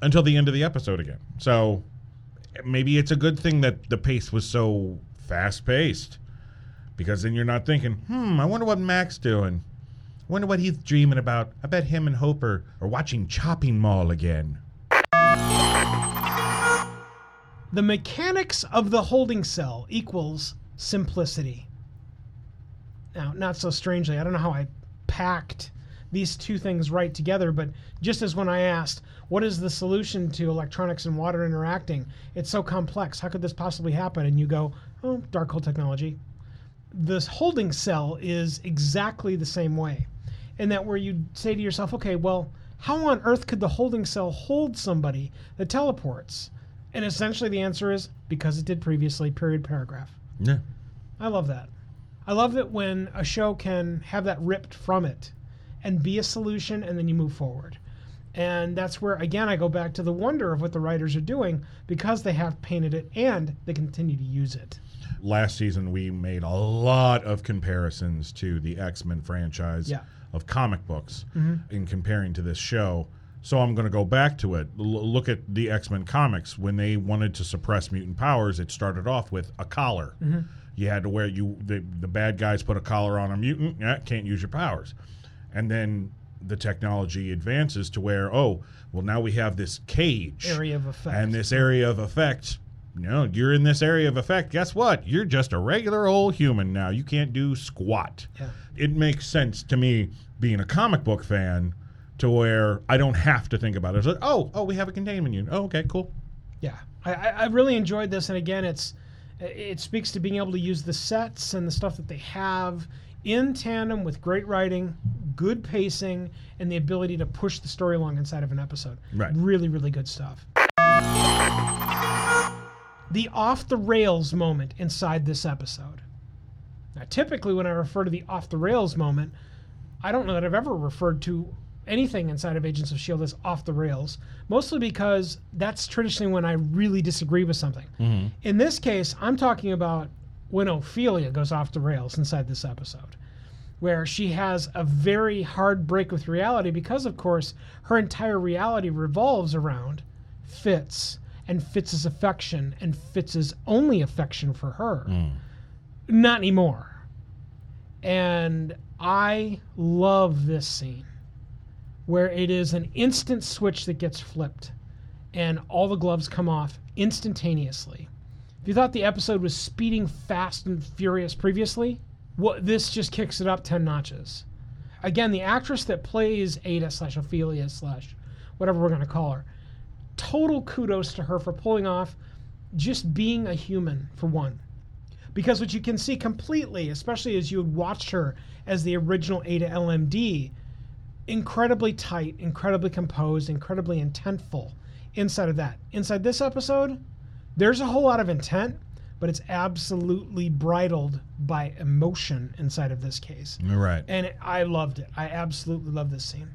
[0.01, 1.21] until the end of the episode again.
[1.37, 1.85] So
[2.65, 6.19] maybe it's a good thing that the pace was so fast paced
[6.97, 9.63] because then you're not thinking, hmm, I wonder what Mack's doing.
[10.21, 11.53] I wonder what he's dreaming about.
[11.63, 14.59] I bet him and Hope are, are watching Chopping Mall again.
[17.73, 21.68] The mechanics of the holding cell equals simplicity.
[23.15, 24.67] Now, not so strangely, I don't know how I
[25.07, 25.71] packed
[26.13, 30.31] these two things right together, but just as when I asked, what is the solution
[30.33, 32.07] to electronics and water interacting?
[32.35, 33.21] It's so complex.
[33.21, 34.25] How could this possibly happen?
[34.25, 34.73] And you go,
[35.05, 36.19] oh, Darkhold technology.
[36.95, 40.07] This holding cell is exactly the same way.
[40.59, 44.07] In that, where you say to yourself, okay, well, how on earth could the holding
[44.07, 46.51] cell hold somebody that teleports?
[46.95, 50.11] And essentially, the answer is because it did previously, period, paragraph.
[50.41, 50.59] Yeah.
[51.21, 51.69] I love that.
[52.29, 55.33] I love it when a show can have that ripped from it
[55.83, 57.79] and be a solution and then you move forward.
[58.35, 61.23] And that's where, again, I go back to the wonder of what the writers are
[61.23, 64.79] doing because they have painted it and they continue to use it.
[65.23, 70.01] Last season, we made a lot of comparisons to the X Men franchise Yeah.
[70.35, 71.75] of comic books mm-hmm.
[71.75, 73.09] in comparing to this show.
[73.41, 74.69] So I'm going to go back to it.
[74.79, 76.59] L- look at the X Men comics.
[76.59, 80.15] When they wanted to suppress mutant powers, it started off with a collar.
[80.23, 80.41] Mm-hmm.
[80.79, 83.79] You had to wear you the the bad guys put a collar on a mutant.
[83.79, 84.95] Mm, yeah, can't use your powers.
[85.53, 86.13] And then
[86.47, 88.63] the technology advances to where oh
[88.93, 91.17] well now we have this cage Area of effect.
[91.17, 92.59] and this area of effect
[92.97, 96.37] you know you're in this area of effect guess what you're just a regular old
[96.37, 98.51] human now you can't do squat Yeah.
[98.77, 101.75] it makes sense to me being a comic book fan
[102.19, 104.89] to where i don't have to think about it it's like oh oh we have
[104.89, 106.13] a containment unit oh okay cool
[106.61, 108.95] Yeah, I, I I really enjoyed this, and again, it's
[109.41, 112.87] it speaks to being able to use the sets and the stuff that they have
[113.25, 114.97] in tandem with great writing,
[115.37, 118.99] good pacing, and the ability to push the story along inside of an episode.
[119.15, 119.33] Right.
[119.35, 120.45] Really, really good stuff.
[123.11, 126.03] The off the rails moment inside this episode.
[126.95, 129.33] Now, typically, when I refer to the off the rails moment,
[130.03, 131.55] I don't know that I've ever referred to
[131.89, 133.25] anything inside of Agents of S.H.I.E.L.D.
[133.25, 137.87] is off the rails, mostly because that's traditionally when I really disagree with something.
[137.99, 138.29] Mm-hmm.
[138.43, 140.09] In this case, I'm talking about
[140.51, 143.17] when Ophelia goes off the rails inside this episode,
[143.81, 148.91] where she has a very hard break with reality because, of course, her entire reality
[148.91, 150.03] revolves around
[150.43, 155.07] Fitz and Fitz's affection and Fitz's only affection for her.
[155.09, 155.33] Mm.
[156.09, 156.97] Not anymore.
[158.03, 161.05] And I love this scene
[162.09, 164.73] where it is an instant switch that gets flipped
[165.35, 168.09] and all the gloves come off instantaneously.
[168.63, 172.01] If you thought the episode was speeding fast and furious previously,
[172.37, 174.47] what this just kicks it up 10 notches.
[175.03, 178.17] Again, the actress that plays Ada slash Ophelia slash
[178.57, 179.45] whatever we're going to call her,
[180.17, 182.17] total kudos to her for pulling off
[182.75, 184.59] just being a human for one.
[185.35, 188.35] Because what you can see completely, especially as you had watched her
[188.67, 190.53] as the original Ada LMD,
[191.29, 194.73] incredibly tight, incredibly composed, incredibly intentful
[195.15, 195.79] inside of that.
[195.93, 197.03] Inside this episode,
[197.57, 198.79] there's a whole lot of intent,
[199.21, 203.59] but it's absolutely bridled by emotion inside of this case.
[203.63, 204.05] Right.
[204.09, 205.09] And it, I loved it.
[205.17, 206.49] I absolutely love this scene.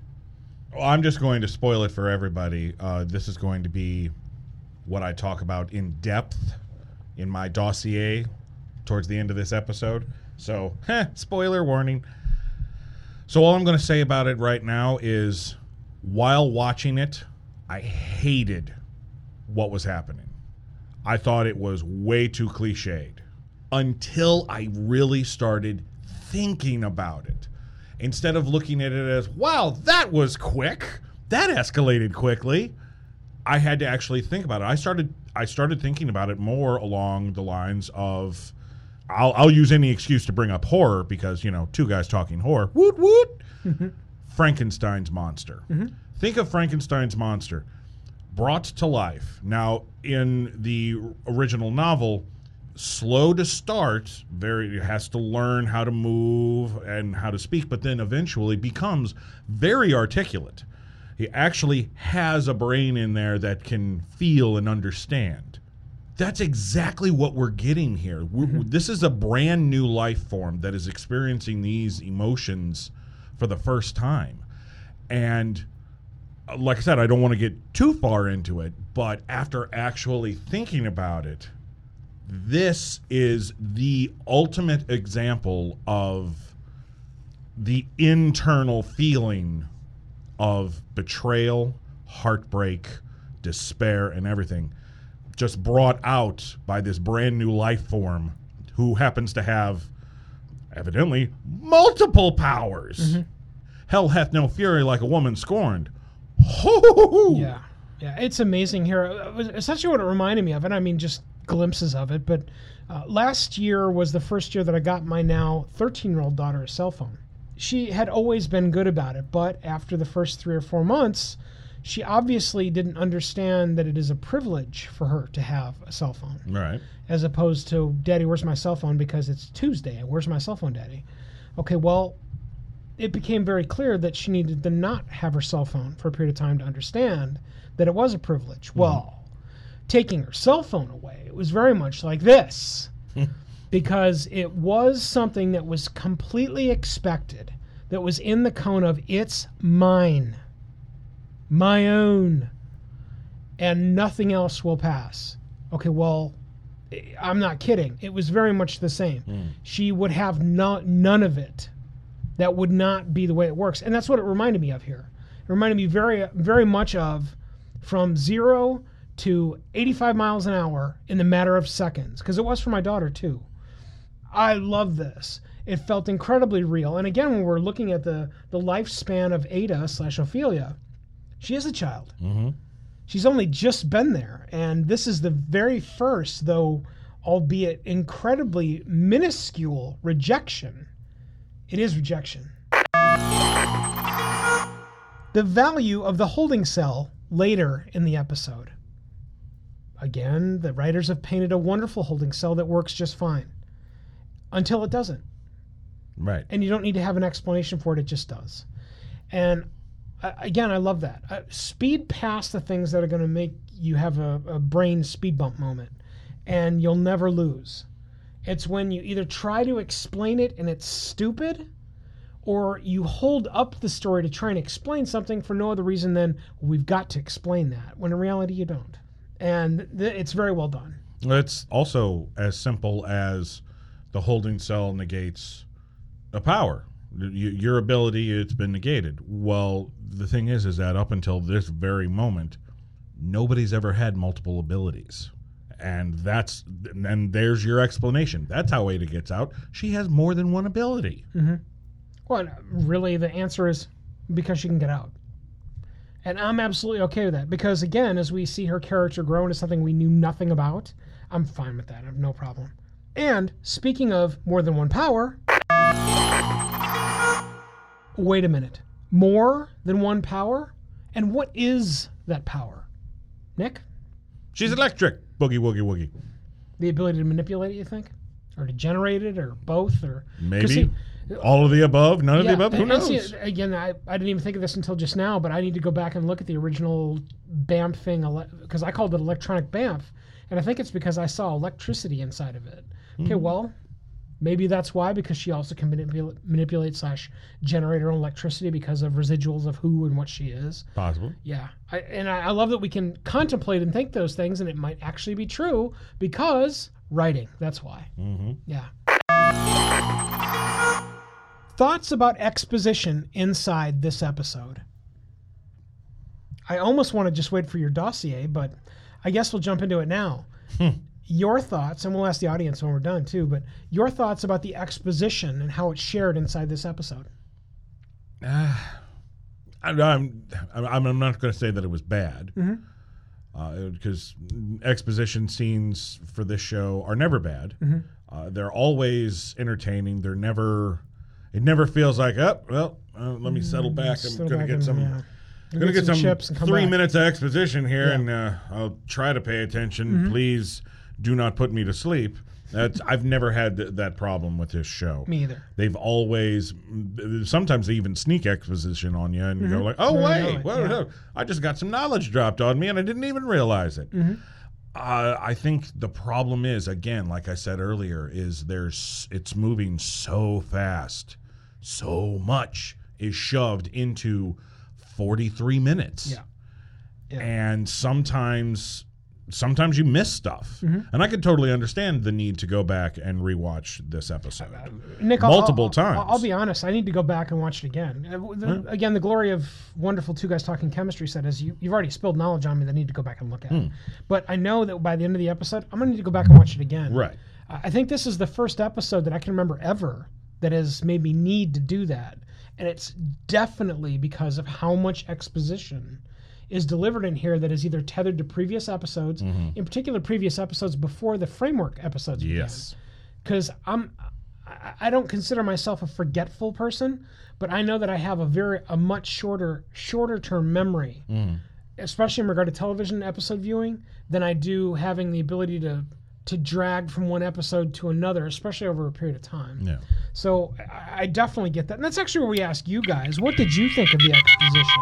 [0.74, 2.74] Well, I'm just going to spoil it for everybody.
[2.80, 4.10] Uh, this is going to be
[4.86, 6.38] what I talk about in depth
[7.18, 8.26] in my dossier
[8.86, 10.08] towards the end of this episode.
[10.38, 12.04] So, heh, spoiler warning.
[13.28, 15.56] So, all I'm going to say about it right now is
[16.02, 17.24] while watching it,
[17.70, 18.74] I hated
[19.48, 20.30] what was happening.
[21.06, 23.16] I thought it was way too cliched
[23.72, 25.84] until I really started
[26.30, 27.48] thinking about it.
[28.00, 30.86] Instead of looking at it as, wow, that was quick,
[31.30, 32.74] that escalated quickly,
[33.46, 34.66] I had to actually think about it.
[34.66, 38.54] I started I started thinking about it more along the lines of
[39.10, 42.40] I'll, I'll use any excuse to bring up horror because, you know, two guys talking
[42.40, 42.70] horror.
[42.74, 43.42] Woot woot.
[44.36, 45.64] Frankenstein's monster.
[46.20, 47.66] Think of Frankenstein's monster
[48.34, 49.40] brought to life.
[49.44, 52.26] Now, in the original novel,
[52.76, 57.84] slow to start, very has to learn how to move and how to speak, but
[57.84, 59.14] then eventually becomes
[59.48, 60.64] very articulate.
[61.18, 65.53] He actually has a brain in there that can feel and understand.
[66.16, 68.24] That's exactly what we're getting here.
[68.24, 72.92] We're, This is a brand new life form that is experiencing these emotions
[73.38, 74.44] for the first time.
[75.10, 75.66] And
[76.48, 79.70] uh, like I said, I don't want to get too far into it, but after
[79.74, 81.50] actually thinking about it,
[82.28, 86.36] this is the ultimate example of
[87.58, 89.66] the internal feeling
[90.40, 92.88] of betrayal, heartbreak,
[93.42, 94.74] despair, and everything
[95.36, 98.34] just brought out by this brand new life form
[98.76, 99.84] who happens to have
[100.76, 103.18] evidently multiple powers.
[103.88, 105.90] Hell hath no fury like a woman scorned.
[107.38, 107.60] Yeah,
[108.00, 109.06] yeah, it's amazing here.
[109.06, 112.12] Uh, it was essentially what it reminded me of, and I mean just glimpses of
[112.12, 112.26] it.
[112.26, 112.44] But
[112.90, 116.68] uh, last year was the first year that I got my now 13-year-old daughter a
[116.68, 117.18] cell phone.
[117.56, 121.38] She had always been good about it, but after the first three or four months,
[121.86, 126.14] she obviously didn't understand that it is a privilege for her to have a cell
[126.14, 126.40] phone.
[126.48, 126.80] Right.
[127.10, 128.98] as opposed to daddy where's my cell phone?
[128.98, 130.02] Because it's tuesday.
[130.02, 131.04] Where's my cell phone daddy?
[131.60, 132.16] Okay well
[132.98, 136.12] it became very clear that she needed to not have her cell phone for a
[136.12, 137.38] period of time to understand
[137.76, 138.70] that it was a privilege.
[138.70, 138.80] Mm-hmm.
[138.80, 139.20] Well
[139.90, 142.90] taking her cell phone away it was very much like this.
[143.70, 147.52] Because it was something that was completely expected
[147.90, 150.36] that was in the cone of it's mine
[151.54, 152.50] my own
[153.60, 155.38] and nothing else will pass
[155.72, 156.34] okay well
[157.20, 157.98] I'm not kidding.
[158.02, 159.22] It was very much the same.
[159.22, 159.42] Hmm.
[159.64, 161.70] She would have no, none of it.
[162.38, 163.82] That would not be the way it works.
[163.82, 165.10] And that's what it reminded me of here.
[165.40, 167.36] It reminded me very, very much of
[167.82, 168.84] from zero
[169.18, 172.82] to 85 miles an hour in the matter of seconds, because it was for my
[172.82, 173.44] daughter too.
[174.34, 175.42] I love this.
[175.66, 176.98] It felt incredibly real.
[176.98, 180.76] And again, when we're looking at the, the lifespan of Ada slash Ophelia,
[181.44, 182.14] she is a child.
[182.22, 182.50] Mm-hmm.
[183.06, 186.84] She's only just been there, and this is the very first, though
[187.26, 190.88] albeit incredibly minuscule, rejection.
[191.70, 192.50] It is rejection.
[195.34, 198.72] The value of the holding cell later in the episode.
[200.00, 203.52] Again, the writers have painted a wonderful holding cell that works just fine
[204.52, 205.24] until it doesn't
[206.16, 206.46] Right.
[206.52, 208.66] and you don't need to have an explanation for it it just does
[209.32, 209.64] and
[210.42, 211.24] again i love that.
[211.30, 215.04] Uh, speed past the things that are going to make you have a, a brain
[215.04, 215.92] speed bump moment
[216.46, 217.86] and you'll never lose.
[218.46, 221.70] It's when you either try to explain it and it's stupid
[222.46, 226.14] or you hold up the story to try and explain something for no other reason
[226.14, 228.98] than we've got to explain that when in reality you don't.
[229.40, 230.96] And th- it's very well done.
[231.22, 233.62] It's also as simple as
[234.12, 235.66] the holding cell negates
[236.34, 236.86] a power.
[237.18, 239.20] Your ability, it's been negated.
[239.28, 242.58] Well, the thing is, is that up until this very moment,
[243.20, 245.30] nobody's ever had multiple abilities.
[245.80, 246.64] And that's
[247.06, 248.46] and there's your explanation.
[248.50, 249.54] That's how Ada gets out.
[249.72, 251.26] She has more than one ability.
[251.36, 251.56] Mm-hmm.
[252.30, 253.88] well uh, really the answer is
[254.34, 255.12] because she can get out
[256.26, 259.56] And I'm absolutely okay with that because, again, as we see her character grow into
[259.56, 260.94] something we knew nothing about,
[261.32, 262.04] I'm fine with that.
[262.04, 262.72] I have no problem.
[263.16, 265.38] And speaking of more than one power,
[268.18, 268.82] wait a minute.
[269.12, 270.74] More than one power?
[271.16, 272.86] And what is that power?
[273.58, 273.82] Nick?
[274.54, 275.20] She's electric.
[275.40, 276.10] Boogie woogie woogie.
[276.80, 278.08] The ability to manipulate it, you think?
[278.58, 280.04] Or to generate it, or both?
[280.04, 280.68] or Maybe.
[280.68, 280.90] see-
[281.42, 282.74] All of the above, none of Yeah, the above.
[282.78, 283.34] Who and see, knows?
[283.40, 285.80] again, I, I didn't even think of this until just now, but I need to
[285.80, 287.20] go back and look at the original
[287.66, 288.22] BAMF thing
[288.62, 290.02] because I called it electronic BAMF,
[290.52, 292.84] and I think it's because I saw electricity inside of it.
[293.18, 293.24] Hmm.
[293.26, 293.72] Okay, well,
[294.44, 297.32] maybe that's why because she also can manipulate, manipulate slash
[297.64, 300.84] generate her own electricity because of residuals of who and what she is.
[300.96, 301.32] Possible.
[301.44, 304.70] Yeah, I, and I, I love that we can contemplate and think those things, and
[304.70, 307.48] it might actually be true because writing.
[307.60, 308.08] That's why.
[308.20, 308.52] Mm-hmm.
[308.66, 308.86] Yeah.
[311.78, 314.82] Thoughts about exposition inside this episode?
[316.70, 318.74] I almost want to just wait for your dossier, but
[319.26, 320.46] I guess we'll jump into it now.
[321.26, 324.62] Your thoughts, and we'll ask the audience when we're done too, but your thoughts about
[324.62, 327.28] the exposition and how it's shared inside this episode.
[328.42, 330.44] I'm, I'm,
[330.74, 332.52] I'm I'm not going to say that it was bad.
[333.54, 334.36] Because
[334.84, 337.76] exposition scenes for this show are never bad.
[338.30, 340.22] Uh, they're always entertaining.
[340.22, 341.02] They're never.
[341.54, 344.18] It never feels like, oh, well, uh, let me settle back.
[344.26, 345.00] I'm going to get and, some.
[345.00, 345.22] yeah.
[345.72, 346.90] I'm going to get some, chips three back.
[346.90, 348.18] minutes of exposition here, Yeah.
[348.18, 348.30] Mm-hmm.
[348.30, 350.30] and uh, I'll try to pay attention.
[350.32, 350.82] Please
[351.22, 352.38] do not put me to sleep.
[352.72, 355.26] That's I've never had th- that problem with this show.
[355.28, 355.62] Me either.
[355.76, 356.74] They've always,
[357.44, 360.80] sometimes they even sneak exposition on you, and you go like, "Oh wait, it, well,
[360.82, 360.88] yeah.
[360.88, 364.10] no, I just got some knowledge dropped on me, and I didn't even realize it."
[364.12, 364.34] Mm-hmm.
[364.96, 369.98] Uh, I think the problem is, again, like I said earlier, is there's it's moving
[370.00, 371.38] so fast,
[371.82, 374.56] so much is shoved into
[375.16, 376.40] 43 minutes Yeah.
[377.30, 377.40] Yeah.
[377.42, 379.06] and sometimes
[379.54, 381.02] sometimes you miss stuff Mm-hmm.
[381.14, 384.72] and i can totally understand the need to go back and rewatch this episode
[385.22, 386.84] Nick, I'll- multiple I'll, times I'll, I'll be honest.
[386.84, 388.28] I need to go back and watch it again.
[388.32, 391.94] Uh, the- Again, the glory of wonderful two guys talking chemistry set is you, you've
[391.94, 393.72] already spilled knowledge on me that I need to go back and look at.
[393.72, 393.88] Hmm.
[394.28, 396.24] But I know that by the end of the episode, I'm going to need to
[396.24, 397.14] go back and watch it again.
[397.14, 397.36] right
[397.70, 400.28] I think this is the first episode that I can remember ever
[400.62, 402.38] that has made me need to do that.
[402.78, 403.12] And it's
[403.48, 406.20] definitely because of how much exposition
[406.74, 409.70] is delivered in here that is either tethered to previous episodes, mm-hmm.
[409.76, 412.96] in particular previous episodes before the framework episodes yes.
[413.44, 414.12] Because I'm
[415.00, 417.28] I- don't consider myself a forgetful person,
[417.60, 421.60] but I know that I have a very a much shorter shorter term memory, mm.
[422.00, 426.04] especially in regard to television episode viewing, than I do having the ability to
[426.46, 429.78] to drag from one episode to another, especially over a period of time.
[429.82, 429.98] yeah
[430.34, 430.74] So
[431.12, 433.88] I, definitely get that, and that's actually where we ask you guys, what did you
[433.90, 435.02] think of the exposition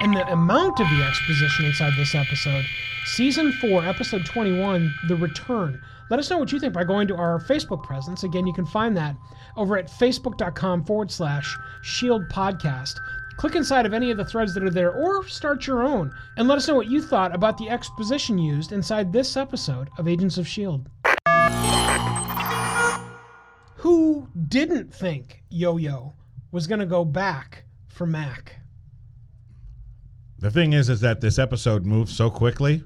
[0.00, 2.64] and the amount of the exposition inside this episode?
[3.04, 5.80] Season four, episode twenty-one, the return.
[6.08, 8.24] Let us know what you think by going to our Facebook presence.
[8.24, 9.14] Again, you can find that
[9.56, 12.94] over at facebook.com forward slash shield podcast.
[13.36, 16.48] Click inside of any of the threads that are there or start your own and
[16.48, 20.38] let us know what you thought about the exposition used inside this episode of Agents
[20.38, 20.84] of S.H.I.E.L.D.
[23.86, 26.12] Who didn't think Yo Yo
[26.50, 28.56] was going to go back for Mack?
[30.40, 32.82] the thing is is that this episode moved so quickly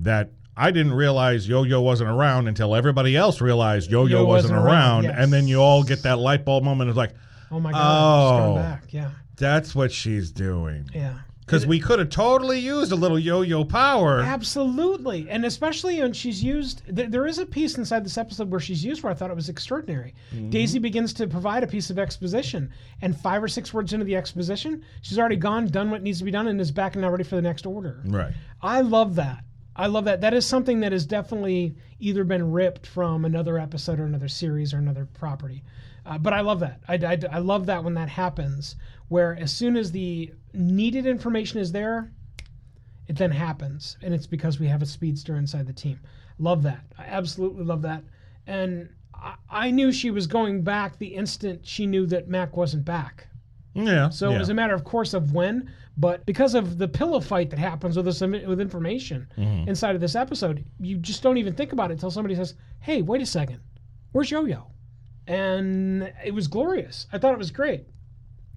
[0.00, 4.66] that I didn't realize Yo-Yo wasn't around until everybody else realized Yo-Yo wasn't, wasn't around,
[4.66, 5.14] around, yes.
[5.16, 6.90] and then you all get that light bulb moment.
[6.90, 7.14] It's like,
[7.52, 8.54] Oh my God, she's Oh.
[8.56, 8.92] back.
[8.92, 10.90] Yeah, that's what she's doing.
[10.92, 11.20] yeah.
[11.50, 14.20] Because we could have totally used a little Yo-Yo power.
[14.20, 16.82] Absolutely, and especially when she's used.
[16.94, 19.36] Th- there is a piece inside this episode where she's used where I thought it
[19.36, 20.14] was extraordinary.
[20.32, 20.50] Mm-hmm.
[20.50, 22.70] Daisy begins to provide a piece of exposition,
[23.02, 26.24] and five or six words into the exposition, she's already gone, done what needs to
[26.24, 28.00] be done, and is back and now ready for the next order.
[28.04, 28.32] Right.
[28.62, 29.42] I love that.
[29.74, 30.20] I love that.
[30.20, 34.72] That is something that has definitely either been ripped from another episode or another series
[34.72, 35.64] or another property.
[36.06, 36.80] Uh, but I love that.
[36.88, 38.76] I, I, I love that when that happens,
[39.08, 42.12] where as soon as the needed information is there,
[43.06, 43.96] it then happens.
[44.02, 46.00] And it's because we have a speedster inside the team.
[46.38, 46.80] Love that.
[46.98, 48.02] I absolutely love that.
[48.46, 52.84] And I, I knew she was going back the instant she knew that Mack wasn't
[52.84, 53.26] back.
[53.74, 54.08] Yeah.
[54.08, 54.36] So yeah.
[54.36, 57.58] it was a matter of course of when, but because of the pillow fight that
[57.58, 59.68] happens with this with information Mm-hmm.
[59.68, 63.02] inside of this episode, you just don't even think about it until somebody says, "Hey,
[63.02, 63.60] wait a second,
[64.12, 64.66] where's Yo-Yo?"
[65.26, 67.06] And it was glorious.
[67.12, 67.84] I thought it was great.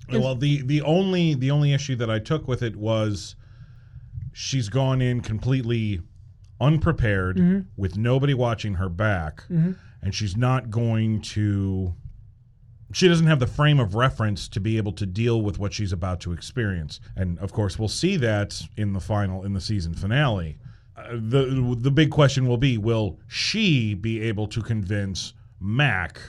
[0.10, 3.36] well, the the only the only issue that I took with it was
[4.34, 6.02] she's gone in completely
[6.60, 7.60] unprepared Mm-hmm.
[7.78, 9.76] with nobody watching her back, and
[10.12, 11.94] she's not going to
[12.92, 15.92] she doesn't have the frame of reference to be able to deal with what she's
[15.92, 17.00] about to experience.
[17.16, 20.58] And of course, we'll see that in the final in the season finale.
[20.96, 26.20] Uh, the the big question will be will she be able to convince Mack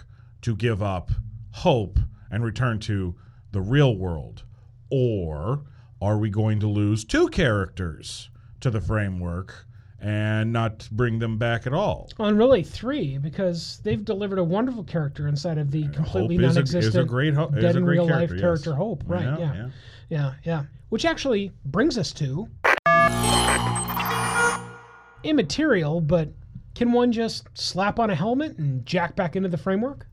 [0.44, 1.10] to give up
[1.52, 1.98] hope
[2.30, 3.14] and return to
[3.52, 4.42] the real world
[4.90, 5.62] or
[6.02, 8.28] are we going to lose two characters
[8.60, 9.64] to the framework
[9.98, 12.10] and not bring them back at all?
[12.18, 16.56] On really three, because they've delivered a wonderful character inside of the completely Hope is
[16.58, 18.40] a- is a non-existent, great ho- is dead in real character, life yes.
[18.40, 19.02] character Hope.
[19.06, 19.22] Right?
[19.24, 19.68] Yeah, Yeah, yeah.
[20.10, 22.48] yeah, yeah, Which actually brings us to
[25.22, 26.28] immaterial, but
[26.74, 30.06] can one just slap on a helmet and jack back into the framework?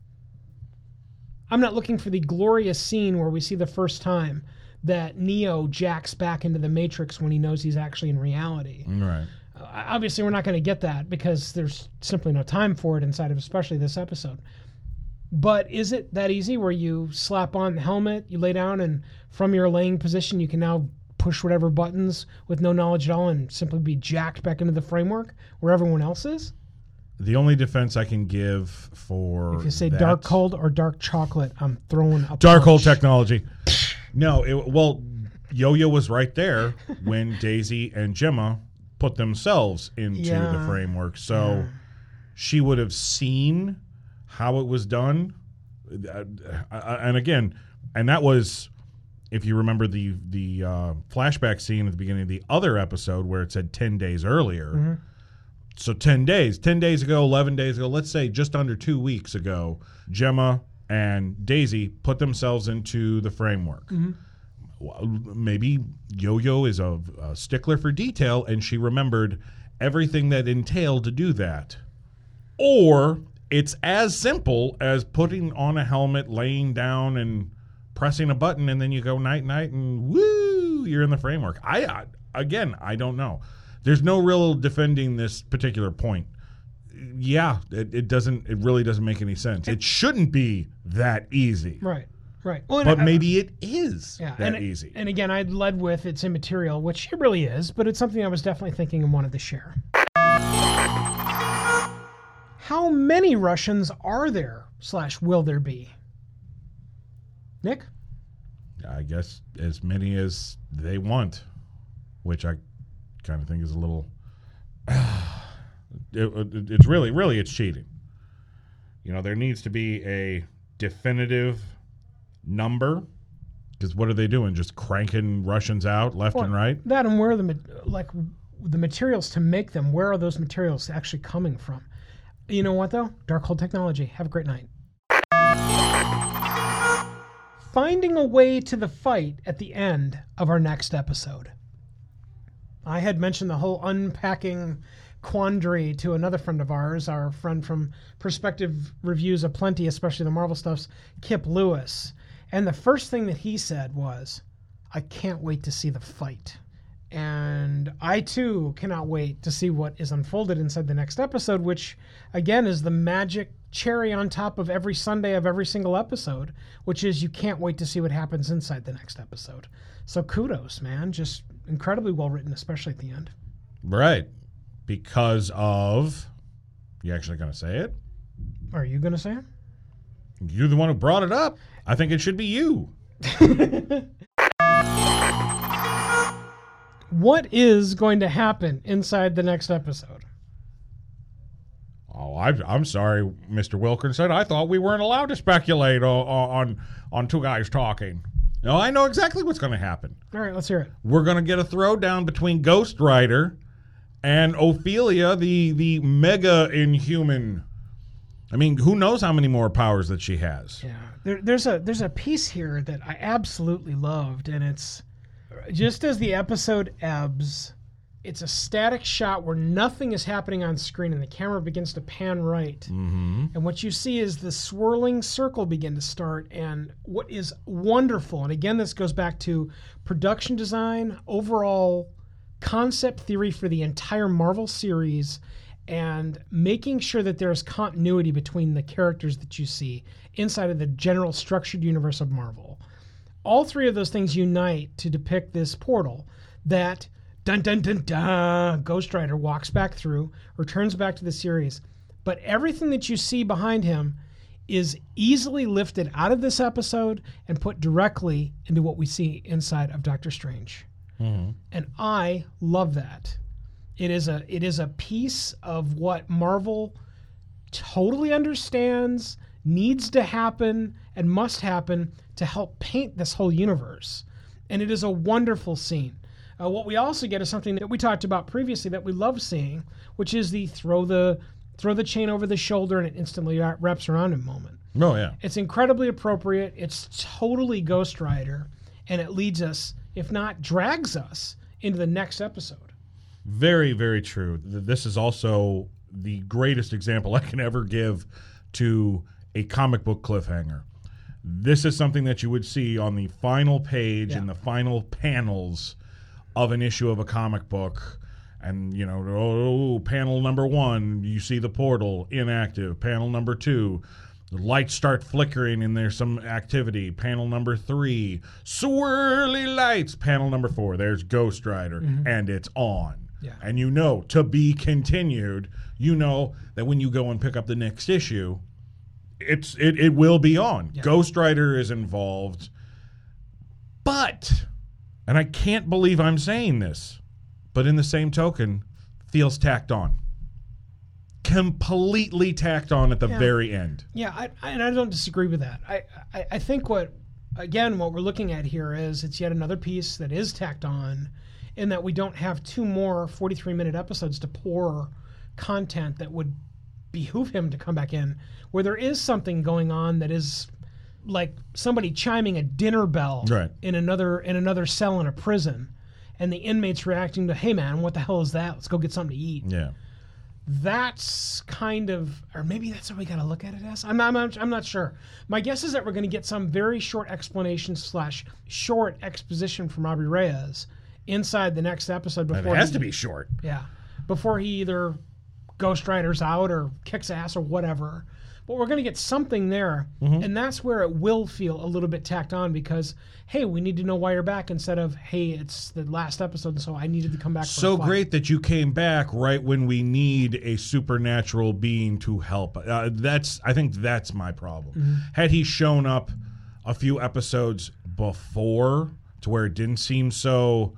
[1.52, 4.42] I'm not looking for the glorious scene where we see the first time
[4.84, 8.84] that Neo jacks back into the Matrix when he knows he's actually in reality.
[8.86, 9.26] Right.
[9.54, 13.04] Uh, obviously we're not going to get that because there's simply no time for it
[13.04, 14.40] inside of especially this episode
[15.30, 19.02] but is it that easy where you slap on the helmet you lay down and
[19.30, 20.88] from your laying position you can now
[21.18, 24.80] push whatever buttons with no knowledge at all and simply be jacked back into the
[24.80, 26.54] framework where everyone else is
[27.24, 30.98] The only defense I can give for if you say that- dark cold or dark
[30.98, 33.44] chocolate i'm throwing a dark hole technology.
[34.12, 35.02] No, it, well,
[35.52, 38.58] Yo-Yo was right there when Daisy and Jemma
[38.98, 41.66] put themselves into the framework, so
[42.34, 43.76] she would have seen
[44.26, 45.34] how it was done.
[46.08, 46.24] Uh,
[46.70, 47.54] uh, and again,
[47.94, 48.68] and that was,
[49.30, 53.26] if you remember the the uh, flashback scene at the beginning of the other episode
[53.26, 55.00] where it said ten days earlier.
[55.76, 59.34] So 10 days, 10 days ago, 11 days ago, let's say just under two weeks
[59.34, 63.86] ago, Jemma and Daisy put themselves into the framework.
[63.86, 64.12] Mm-hmm.
[64.78, 65.78] Well, Maybe
[66.16, 69.40] Yo Yo is a, a stickler for detail and she remembered
[69.80, 71.76] everything that entailed to do that.
[72.58, 73.20] Or
[73.50, 77.50] it's as simple as putting on a helmet, laying down, and
[77.94, 81.58] pressing a button, and then you go night night, and woo, you're in the framework.
[81.62, 82.04] I, I
[82.34, 83.42] again, I don't know.
[83.84, 86.26] There's no real defending this particular point.
[87.16, 88.48] Yeah, it, it doesn't.
[88.48, 89.66] It really doesn't make any sense.
[89.68, 92.06] It shouldn't be that easy, right
[92.44, 94.90] right well, but I- maybe it is yeah, that and, easy.
[94.96, 98.26] and again i led with it's immaterial which it really is but it's something i
[98.26, 99.76] was definitely thinking and wanted to share
[102.58, 105.88] how many russians are there slash will there be
[107.62, 107.84] nick
[108.88, 111.44] I guess as many as they want,
[112.24, 112.56] which I
[113.24, 114.08] kind of thing is a little.
[114.88, 114.96] it,
[116.12, 117.86] it- it's really, really, it's cheating.
[119.04, 120.44] You know, there needs to be a
[120.78, 121.60] definitive
[122.46, 123.02] number.
[123.72, 124.54] Because what are they doing?
[124.54, 126.78] Just cranking Russians out left and right?
[126.86, 128.08] that and where the like
[128.64, 131.84] the materials to make them where are those materials actually coming from
[132.46, 134.68] you know what though Darkhold technology have a great night
[137.72, 141.50] finding a way to the fight at the end of our next episode
[142.86, 144.82] i had mentioned the whole unpacking
[145.22, 150.30] quandary to another friend of ours our friend from perspective reviews of plenty especially the
[150.30, 150.88] marvel stuffs
[151.20, 152.12] kip lewis
[152.50, 154.42] and the first thing that he said was
[154.94, 156.58] I can't wait to see the fight.
[157.12, 161.98] And I too cannot wait to see what is unfolded inside the next episode, which
[162.32, 166.54] again is the magic cherry on top of every Sunday of every single episode,
[166.84, 169.68] which is you can't wait to see what happens inside the next episode.
[170.06, 171.12] So kudos, man.
[171.12, 173.30] Just incredibly well written, especially at the end.
[173.82, 174.26] Right.
[174.86, 176.26] Because of.
[177.02, 177.94] You actually going to say it?
[178.72, 179.44] Are you going to say it?
[180.46, 181.58] You're the one who brought it up.
[181.86, 182.88] I think it should be you.
[187.12, 190.24] What is going to happen inside the next episode?
[192.14, 193.74] Oh, I, I'm sorry, Mr.
[193.74, 194.30] Wilkinson.
[194.30, 196.82] I thought we weren't allowed to speculate on on,
[197.12, 198.24] on two guys talking.
[198.62, 200.14] No, I know exactly what's going to happen.
[200.32, 200.92] All right, let's hear it.
[201.04, 203.58] We're going to get a throwdown between Ghost Rider
[204.22, 207.64] and Ophelia, the the mega inhuman.
[208.52, 210.82] I mean, who knows how many more powers that she has?
[210.84, 210.94] Yeah,
[211.24, 215.02] there, there's a there's a piece here that I absolutely loved, and it's
[215.72, 217.72] just as the episode ebbs,
[218.24, 222.00] it's a static shot where nothing is happening on screen, and the camera begins to
[222.00, 223.46] pan right, mm-hmm.
[223.54, 226.46] and what you see is the swirling circle begin to start.
[226.52, 229.70] And what is wonderful, and again, this goes back to
[230.04, 232.10] production design, overall
[232.60, 235.40] concept theory for the entire Marvel series
[235.88, 240.86] and making sure that there's continuity between the characters that you see inside of the
[240.86, 242.78] general structured universe of Marvel.
[243.44, 246.26] All three of those things unite to depict this portal
[246.66, 247.08] that
[247.44, 251.80] dun dun dun dun Ghost Rider walks back through, returns back to the series.
[252.24, 254.16] But everything that you see behind him
[254.68, 259.90] is easily lifted out of this episode and put directly into what we see inside
[259.90, 260.86] of Doctor Strange.
[261.20, 261.50] Mm-hmm.
[261.72, 263.36] And I love that.
[263.98, 266.96] It is a it is a piece of what Marvel
[267.70, 274.24] totally understands, needs to happen, and must happen to help paint this whole universe.
[274.70, 276.16] And it is a wonderful scene.
[276.60, 279.42] Uh, what we also get is something that we talked about previously that we love
[279.42, 279.82] seeing,
[280.16, 281.38] which is the throw the
[281.78, 284.78] throw the chain over the shoulder and it instantly wraps around him moment.
[285.00, 285.32] Oh yeah.
[285.40, 286.74] It's incredibly appropriate.
[286.76, 287.08] It's
[287.38, 288.68] totally Ghost Rider,
[289.08, 292.78] and it leads us, if not drags us, into the next episode.
[293.44, 294.60] Very, very true.
[294.64, 298.26] This is also the greatest example I can ever give
[298.74, 299.24] to
[299.54, 300.82] a comic book cliffhanger.
[301.44, 304.52] This is something that you would see on the final page in Yeah.
[304.52, 305.96] the final panels
[306.54, 308.20] of an issue of a comic book.
[308.60, 313.00] And, you know, oh, panel number one, you see the portal inactive.
[313.00, 314.02] Panel number two,
[314.52, 317.10] the lights start flickering and there's some activity.
[317.10, 320.14] Panel number three, swirly lights.
[320.14, 322.26] Panel number four, there's Ghost Rider, mm-hmm.
[322.26, 323.28] and it's on.
[323.40, 323.54] Yeah.
[323.60, 325.68] And you know, to be continued,
[325.98, 328.58] you know that when you go and pick up the next issue,
[329.48, 330.92] it's it, it will be on.
[331.02, 332.68] Ghost Rider is involved.
[334.04, 334.64] But,
[335.26, 337.20] and I can't believe I'm saying this,
[337.72, 338.82] but in the same token,
[339.30, 340.18] feels tacked on.
[341.44, 343.38] Completely tacked on at the Yeah.
[343.38, 344.04] very end.
[344.14, 345.80] Yeah, I, I, and I don't disagree with that.
[345.88, 346.02] I,
[346.34, 347.12] I, I think what,
[347.56, 351.28] again, what we're looking at here is it's yet another piece that is tacked on,
[351.76, 355.08] in that we don't have two more 43 minute episodes to pour
[355.56, 356.54] content that would
[357.12, 358.36] behoove him to come back in,
[358.70, 360.66] where there is something going on that is
[361.26, 363.70] like somebody chiming a dinner bell Right.
[363.82, 365.88] in another in another cell in a prison,
[366.40, 368.72] and the inmates reacting to, "Hey man, what the hell is that?
[368.74, 369.90] Let's go get something to eat." Yeah.
[370.68, 374.04] that's kind of, or maybe that's what we got to look at it as.
[374.04, 375.14] I'm not, I'm I'm not sure.
[375.48, 379.88] My guess is that we're going to get some very short explanation slash short exposition
[379.88, 380.86] from Robbie Reyes
[381.26, 383.48] inside the next episode before it has he- to be short.
[383.62, 383.82] yeah,
[384.28, 385.14] before he either
[385.82, 388.24] Ghost Riders out or kicks ass or whatever.
[388.66, 390.44] But we're going to get something there, Mm-hmm.
[390.44, 393.14] and that's where it will feel a little bit tacked on because
[393.46, 396.80] hey, we need to know why you're back instead of hey, it's the last episode,
[396.80, 397.66] so I needed to come back.
[397.66, 402.76] So great that you came back right when we need a supernatural being to help.
[402.78, 404.94] Uh, that's I think that's my problem.
[404.94, 405.14] Mm-hmm.
[405.34, 406.30] Had he shown up
[406.86, 409.10] a few episodes before
[409.42, 410.96] to where it didn't seem so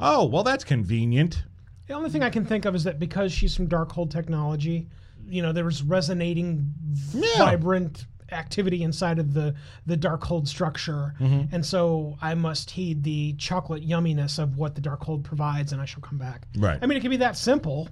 [0.00, 1.44] oh, well that's convenient.
[1.86, 4.88] The only thing I can think of is that because she's from Darkhold Technology,
[5.26, 6.72] you know, there was resonating,
[7.36, 9.54] vibrant activity inside of the
[9.86, 11.54] the Darkhold structure, Mm-hmm.
[11.54, 15.84] and so I must heed the chocolate yumminess of what the Darkhold provides, and I
[15.84, 16.46] shall come back.
[16.56, 16.78] Right.
[16.80, 17.88] I mean, it could be that simple,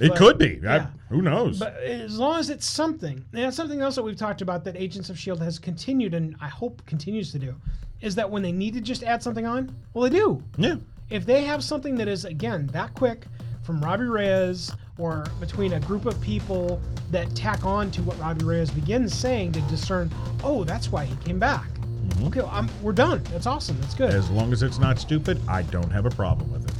[0.00, 0.60] It But- could be.
[0.66, 1.58] I- who knows?
[1.60, 5.08] but as long as it's something, and something else that we've talked about that Agents
[5.10, 7.54] of Shield has continued, and I hope continues to do,
[8.00, 10.76] is that when they need to just add something on, well, they do yeah.
[11.10, 13.26] If they have something that is again that quick
[13.62, 16.80] from Robbie Reyes or between a group of people
[17.10, 20.10] that tack on to what Robbie Reyes begins saying to discern,
[20.42, 21.68] oh, that's why he came back.
[21.68, 22.26] Mm-hmm.
[22.26, 23.22] Okay, well, I'm, we're done.
[23.32, 23.80] That's awesome.
[23.80, 24.10] That's good.
[24.10, 26.72] As long as it's not stupid, I don't have a problem with it.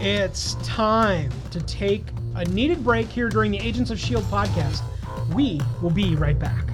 [0.00, 2.04] It's time to take
[2.34, 4.26] a needed break here during the Agents of S.H.I.E.L.D.
[4.28, 4.82] Podcast.
[5.32, 6.73] We will be right back.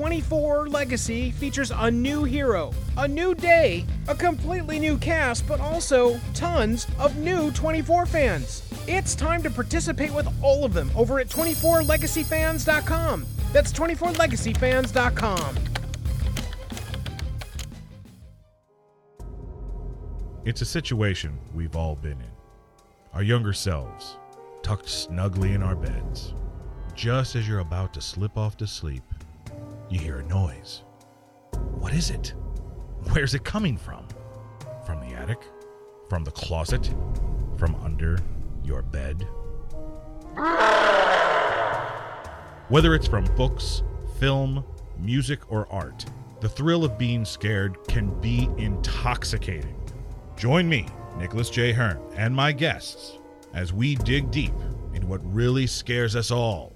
[0.00, 6.18] Twenty-four Legacy features a new hero, a new day, a completely new cast, but also
[6.32, 8.62] tons of new 24 fans.
[8.88, 13.26] It's time to participate with all of them over at 24legacyfans.com.
[13.52, 15.56] That's 24legacyfans.com.
[20.46, 22.32] It's a situation we've all been in.
[23.12, 24.16] Our younger selves,
[24.62, 26.32] tucked snugly in our beds.
[26.94, 29.02] Just as you're about to slip off to sleep,
[29.90, 30.82] you hear a noise.
[31.72, 32.32] What is it?
[33.12, 34.06] Where's it coming from?
[34.86, 35.42] From the attic?
[36.08, 36.94] From the closet?
[37.56, 38.18] From under
[38.62, 39.26] your bed?
[42.68, 43.82] Whether it's from books,
[44.20, 44.64] film,
[44.96, 46.04] music, or art,
[46.40, 49.74] the thrill of being scared can be intoxicating.
[50.36, 50.86] Join me,
[51.18, 51.72] Nicholas J.
[51.72, 53.18] Hearn, and my guests
[53.54, 54.54] as we dig deep
[54.94, 56.72] into what really scares us all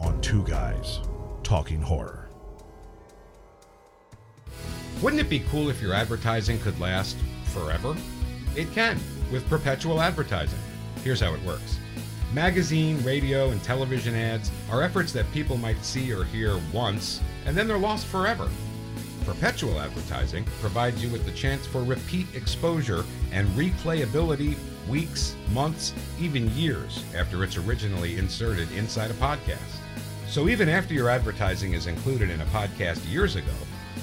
[0.00, 1.00] on Two Guys
[1.42, 2.19] Talking Horror.
[5.02, 7.96] Wouldn't it be cool if your advertising could last forever?
[8.54, 8.98] It can
[9.32, 10.58] with perpetual advertising.
[11.02, 11.78] Here's how it works
[12.34, 17.56] magazine, radio, and television ads are efforts that people might see or hear once, and
[17.56, 18.48] then they're lost forever.
[19.24, 26.54] Perpetual advertising provides you with the chance for repeat exposure and replayability weeks, months, even
[26.54, 29.78] years after it's originally inserted inside a podcast.
[30.28, 33.52] So even after your advertising is included in a podcast years ago,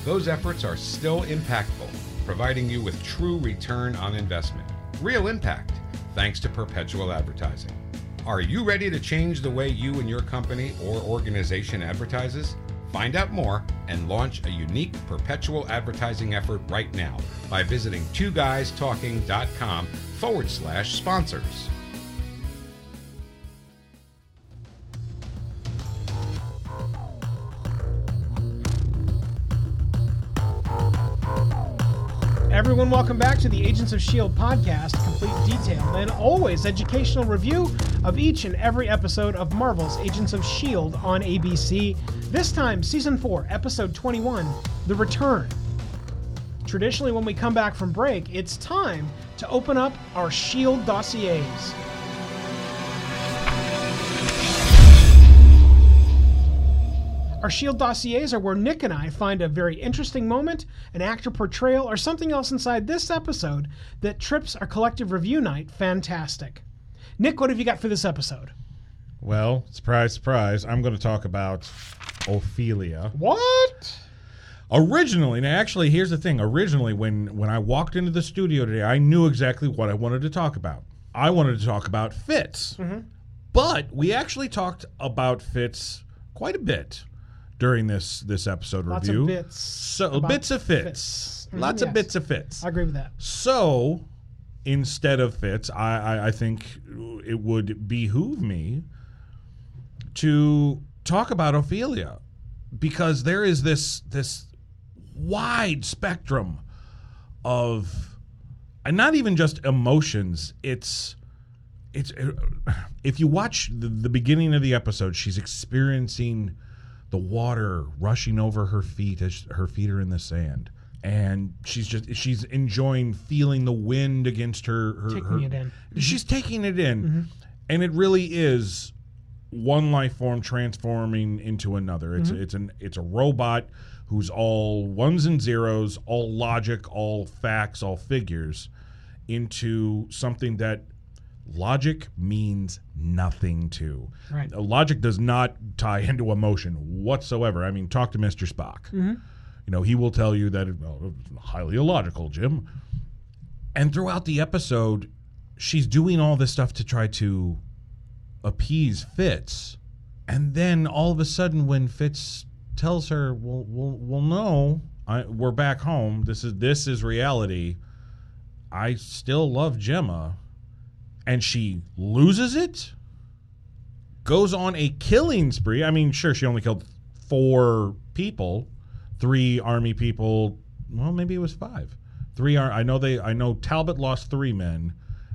[0.04, 1.90] those efforts are still impactful,
[2.26, 4.68] providing you with true return on investment.
[5.02, 5.72] Real impact,
[6.16, 7.72] thanks to perpetual advertising.
[8.26, 12.56] Are you ready to change the way you and your company or organization advertises?
[12.92, 17.18] Find out more and launch a unique perpetual advertising effort right now
[17.50, 21.70] by visiting twoguystalking.com forward slash sponsors.
[32.88, 34.40] Everyone, welcome back to the Agents of S.H.I.E.L.D.
[34.40, 37.70] podcast, complete detailed and always educational review
[38.06, 40.98] of each and every episode of Marvel's Agents of S.H.I.E.L.D.
[41.04, 41.98] on ABC.
[42.32, 44.50] This time, Season 4, Episode 21
[44.88, 45.50] The Return.
[46.66, 50.86] Traditionally, when we come back from break, it's time to open up our S.H.I.E.L.D.
[50.86, 51.74] dossiers.
[57.44, 60.66] Our Shield dossiers are where Nick and I find a very interesting moment,
[60.96, 63.68] an actor portrayal, or something else inside this episode
[64.02, 66.64] that trips our collective review night fantastic.
[67.20, 68.54] Nick, what have you got for this episode?
[69.22, 71.70] Well, surprise, surprise, I'm going to talk about
[72.28, 73.12] Ophelia.
[73.16, 74.00] What?
[74.72, 76.40] Originally, now actually, here's the thing.
[76.40, 80.24] Originally, when when I walked into the studio today, I knew exactly what I wanted
[80.24, 80.84] to talk about.
[81.14, 83.02] I wanted to talk about Fitz, mm-hmm.
[83.54, 87.04] but we actually talked about Fitz quite a bit
[87.60, 89.22] during this this episode Lots review.
[89.24, 89.60] of bits.
[89.60, 91.48] so bits of fits, Fitz.
[91.54, 91.88] Mhm, lots yes.
[91.88, 92.64] of bits of fits.
[92.64, 93.12] I agree with that.
[93.18, 94.08] So
[94.66, 96.80] instead of fits, I, I, I think
[97.26, 98.84] it would behoove me
[100.16, 102.20] to talk about Ophelia
[102.78, 104.46] because there is this this
[105.16, 106.60] wide spectrum
[107.46, 108.18] of
[108.86, 111.16] and not even just emotions it's
[111.94, 112.12] it's
[113.04, 116.56] if you watch the, the beginning of the episode she's experiencing
[117.10, 120.70] the water rushing over her feet as her feet are in the sand.
[121.04, 125.68] And she's just she's enjoying feeling the wind against her, her Taking her- it in.
[125.68, 126.00] Mm-hmm.
[126.00, 127.04] she's taking it in.
[127.04, 127.22] Mm-hmm.
[127.70, 128.94] And it really is
[129.52, 132.16] one life form transforming into another.
[132.16, 132.42] It's mm-hmm.
[132.42, 133.68] it's an it's a robot
[134.08, 138.70] who's all ones and zeros all logic all facts all figures
[139.28, 140.84] into something that
[141.54, 144.52] logic means nothing to Right.
[144.52, 146.74] Logic does not tie into emotion
[147.04, 149.10] whatsoever i mean talk to mr spock mm-hmm.
[149.12, 152.68] you know he will tell you that well, it's highly illogical jim
[153.76, 155.10] and throughout the episode
[155.58, 157.58] she's doing all this stuff to try to
[158.44, 159.78] appease Fitz.
[160.28, 162.46] And then all of a sudden, when Fitz
[162.76, 166.24] tells her, "Well, well, well no, I, we're back home.
[166.24, 167.78] This is this is reality.
[168.72, 170.36] I still love Jemma,"
[171.28, 172.94] and she loses it,
[174.24, 175.84] goes on a killing spree.
[175.84, 176.86] I mean, sure, she only killed
[177.28, 178.68] four people,
[179.20, 180.58] three army people.
[180.90, 181.96] Well, maybe it was five.
[182.36, 182.72] Three are.
[182.72, 183.20] I know they.
[183.20, 184.94] I know Talbot lost three men,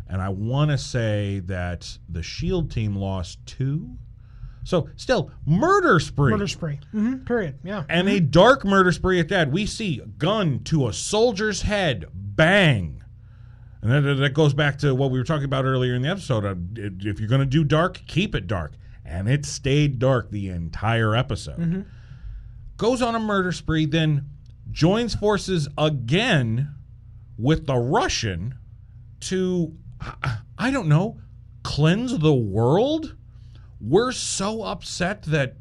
[0.09, 3.97] and I want to say that the Shield team lost two.
[4.65, 6.31] So still murder spree.
[6.31, 6.79] Murder spree.
[6.93, 7.59] hmm Period.
[7.65, 7.83] Yeah.
[7.89, 9.51] And a dark murder spree at that.
[9.51, 13.02] We see a gun to a soldier's head, bang.
[13.83, 16.45] And that, that goes back to what we were talking about earlier in the episode.
[16.45, 18.75] Uh, If you're going to do dark, keep it dark.
[19.05, 21.87] And it stayed dark the entire episode.
[22.77, 24.29] Goes on a murder spree, then
[24.71, 26.75] joins forces again
[27.37, 28.55] with the Russian
[29.21, 29.77] to,
[30.59, 31.19] I- don't know,
[31.65, 33.17] cleanse the world?
[33.81, 35.57] We're so upset that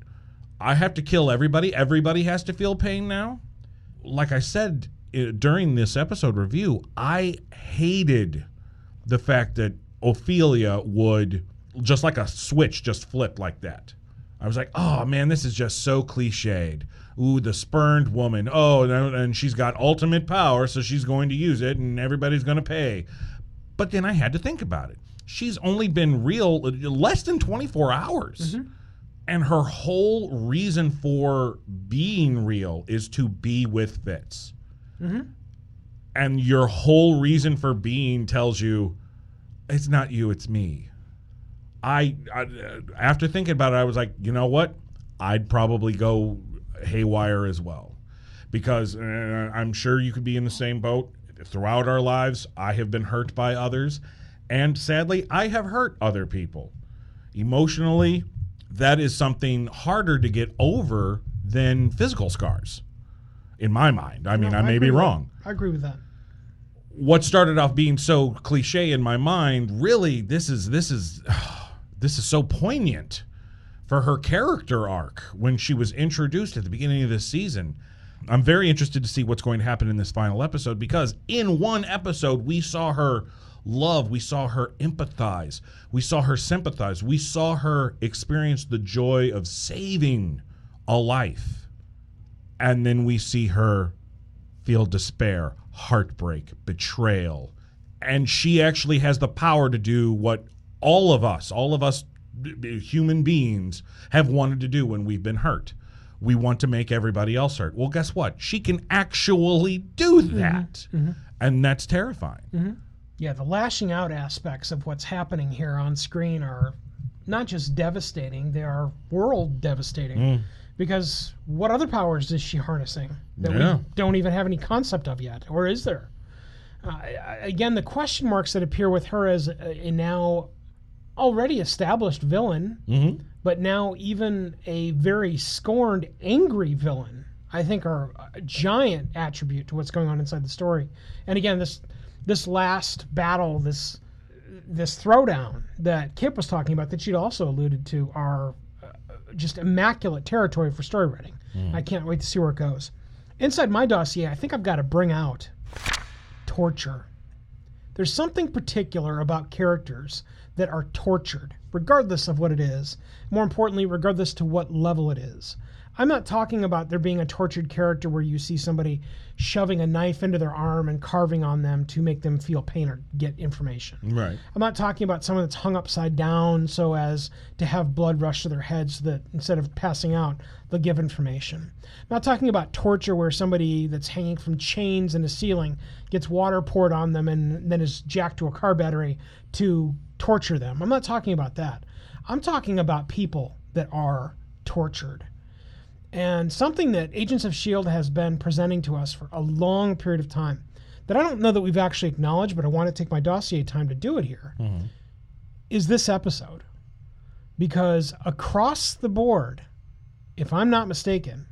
[0.59, 1.74] I have to kill everybody.
[1.74, 3.41] Everybody has to feel pain now.
[4.03, 8.45] Like I said during this episode review, I hated
[9.05, 11.45] the fact that Ophelia would
[11.82, 13.93] just like a switch just flip like that.
[14.39, 16.84] I was like, oh man, this is just so cliched.
[17.20, 18.49] Ooh, the spurned woman.
[18.51, 22.43] Oh, and and she's got ultimate power, so she's going to use it, and everybody's
[22.43, 23.05] going to pay.
[23.78, 24.97] But then I had to think about it.
[25.26, 28.55] She's only been real uh, less than 24 hours.
[29.28, 34.53] And her whole reason for being real is to be with Fitz.
[36.15, 38.97] And your whole reason for being tells you
[39.69, 40.89] it's not you, it's me.
[41.83, 42.45] I, I
[42.97, 44.75] after thinking about it, I was like, you know what?
[45.19, 46.39] I'd probably go
[46.83, 47.95] haywire as well,
[48.49, 51.11] because uh, I'm sure you could be in the same boat.
[51.43, 53.99] Throughout our lives, I have been hurt by others,
[54.49, 56.71] and sadly, I have hurt other people
[57.33, 58.23] emotionally.
[58.69, 62.83] That is something harder to get over than physical scars,
[63.62, 64.28] in my mind.
[64.28, 65.95] I mean, No, I may be wrong I agree with that.
[66.89, 71.22] what started off being so cliche in my mind really this is this is
[71.99, 73.24] this is so poignant
[73.86, 77.76] for her character arc when she was introduced at the beginning of this season
[78.30, 81.59] i'm very interested to see what's going to happen in this final episode because in
[81.59, 83.26] one episode we saw her
[83.66, 89.30] love we saw her empathize we saw her sympathize we saw her experience the joy
[89.32, 90.41] of saving
[90.88, 91.61] a life
[92.62, 93.93] and then we see her
[94.64, 97.53] feel despair, heartbreak, betrayal.
[98.01, 100.45] And she actually has the power to do what
[100.80, 102.05] all of us, all of us
[102.64, 103.82] human beings,
[104.12, 105.74] have wanted to do when we've been hurt.
[106.22, 107.74] We want to make everybody else hurt.
[107.74, 108.36] Well, guess what?
[108.39, 110.38] She can actually do mm-hmm.
[110.38, 110.88] that.
[110.93, 111.12] Mm-hmm.
[111.39, 112.45] And that's terrifying.
[112.53, 112.74] Mm-hmm.
[113.18, 116.76] Yeah, the lashing out aspects of what's happening here on screen are
[117.26, 120.18] not just devastating, they are world devastating.
[120.18, 120.41] Mm.
[120.82, 123.75] Because what other powers is she harnessing that Yeah.
[123.75, 125.45] we don't even have any concept of yet?
[125.47, 126.09] Or is there?
[126.84, 126.99] Uh,
[127.41, 130.49] again, the question marks that appear with her as a, now
[131.15, 133.21] already established villain, Mm-hmm.
[133.43, 139.75] but now even a very scorned, angry villain, I think are a giant attribute to
[139.75, 140.89] what's going on inside the story.
[141.27, 141.79] And again, this
[142.25, 143.99] this last battle, this
[144.67, 148.55] this throwdown that Kip was talking about, that she'd also alluded to, are
[149.36, 151.38] just immaculate territory for story writing.
[151.53, 151.75] Hmm.
[151.75, 152.91] I can't wait to see where it goes.
[153.39, 155.49] Inside my dossier, I think I've got to bring out
[156.45, 157.05] torture.
[157.95, 160.23] There's something particular about characters
[160.55, 162.97] that are tortured, regardless of what it is.
[163.29, 165.57] More importantly, regardless to what level it is.
[166.01, 169.01] I'm not talking about there being a tortured character where you see somebody
[169.35, 172.89] shoving a knife into their arm and carving on them to make them feel pain
[172.89, 173.99] or get information.
[174.01, 174.35] Right.
[174.55, 177.29] I'm not talking about someone that's hung upside down so as
[177.59, 180.37] to have blood rush to their heads so that instead of passing out,
[180.71, 181.71] they'll give information.
[181.83, 185.77] I'm not talking about torture where somebody that's hanging from chains in a ceiling
[186.09, 189.19] gets water poured on them and then is jacked to a car battery
[189.51, 190.81] to torture them.
[190.81, 191.85] I'm not talking about that.
[192.27, 194.35] I'm talking about people that are
[194.65, 195.27] tortured.
[196.14, 197.89] And something that Agents of S.H.I.E.L.D.
[197.89, 200.64] Has been presenting to us for a long period of time
[201.07, 203.64] that I don't know that we've actually acknowledged, but I want to take my dossier
[203.64, 204.86] time to do it here, mm-hmm.
[205.70, 206.64] is this episode.
[207.57, 209.62] Because across the board,
[210.36, 211.47] if I'm not mistaken,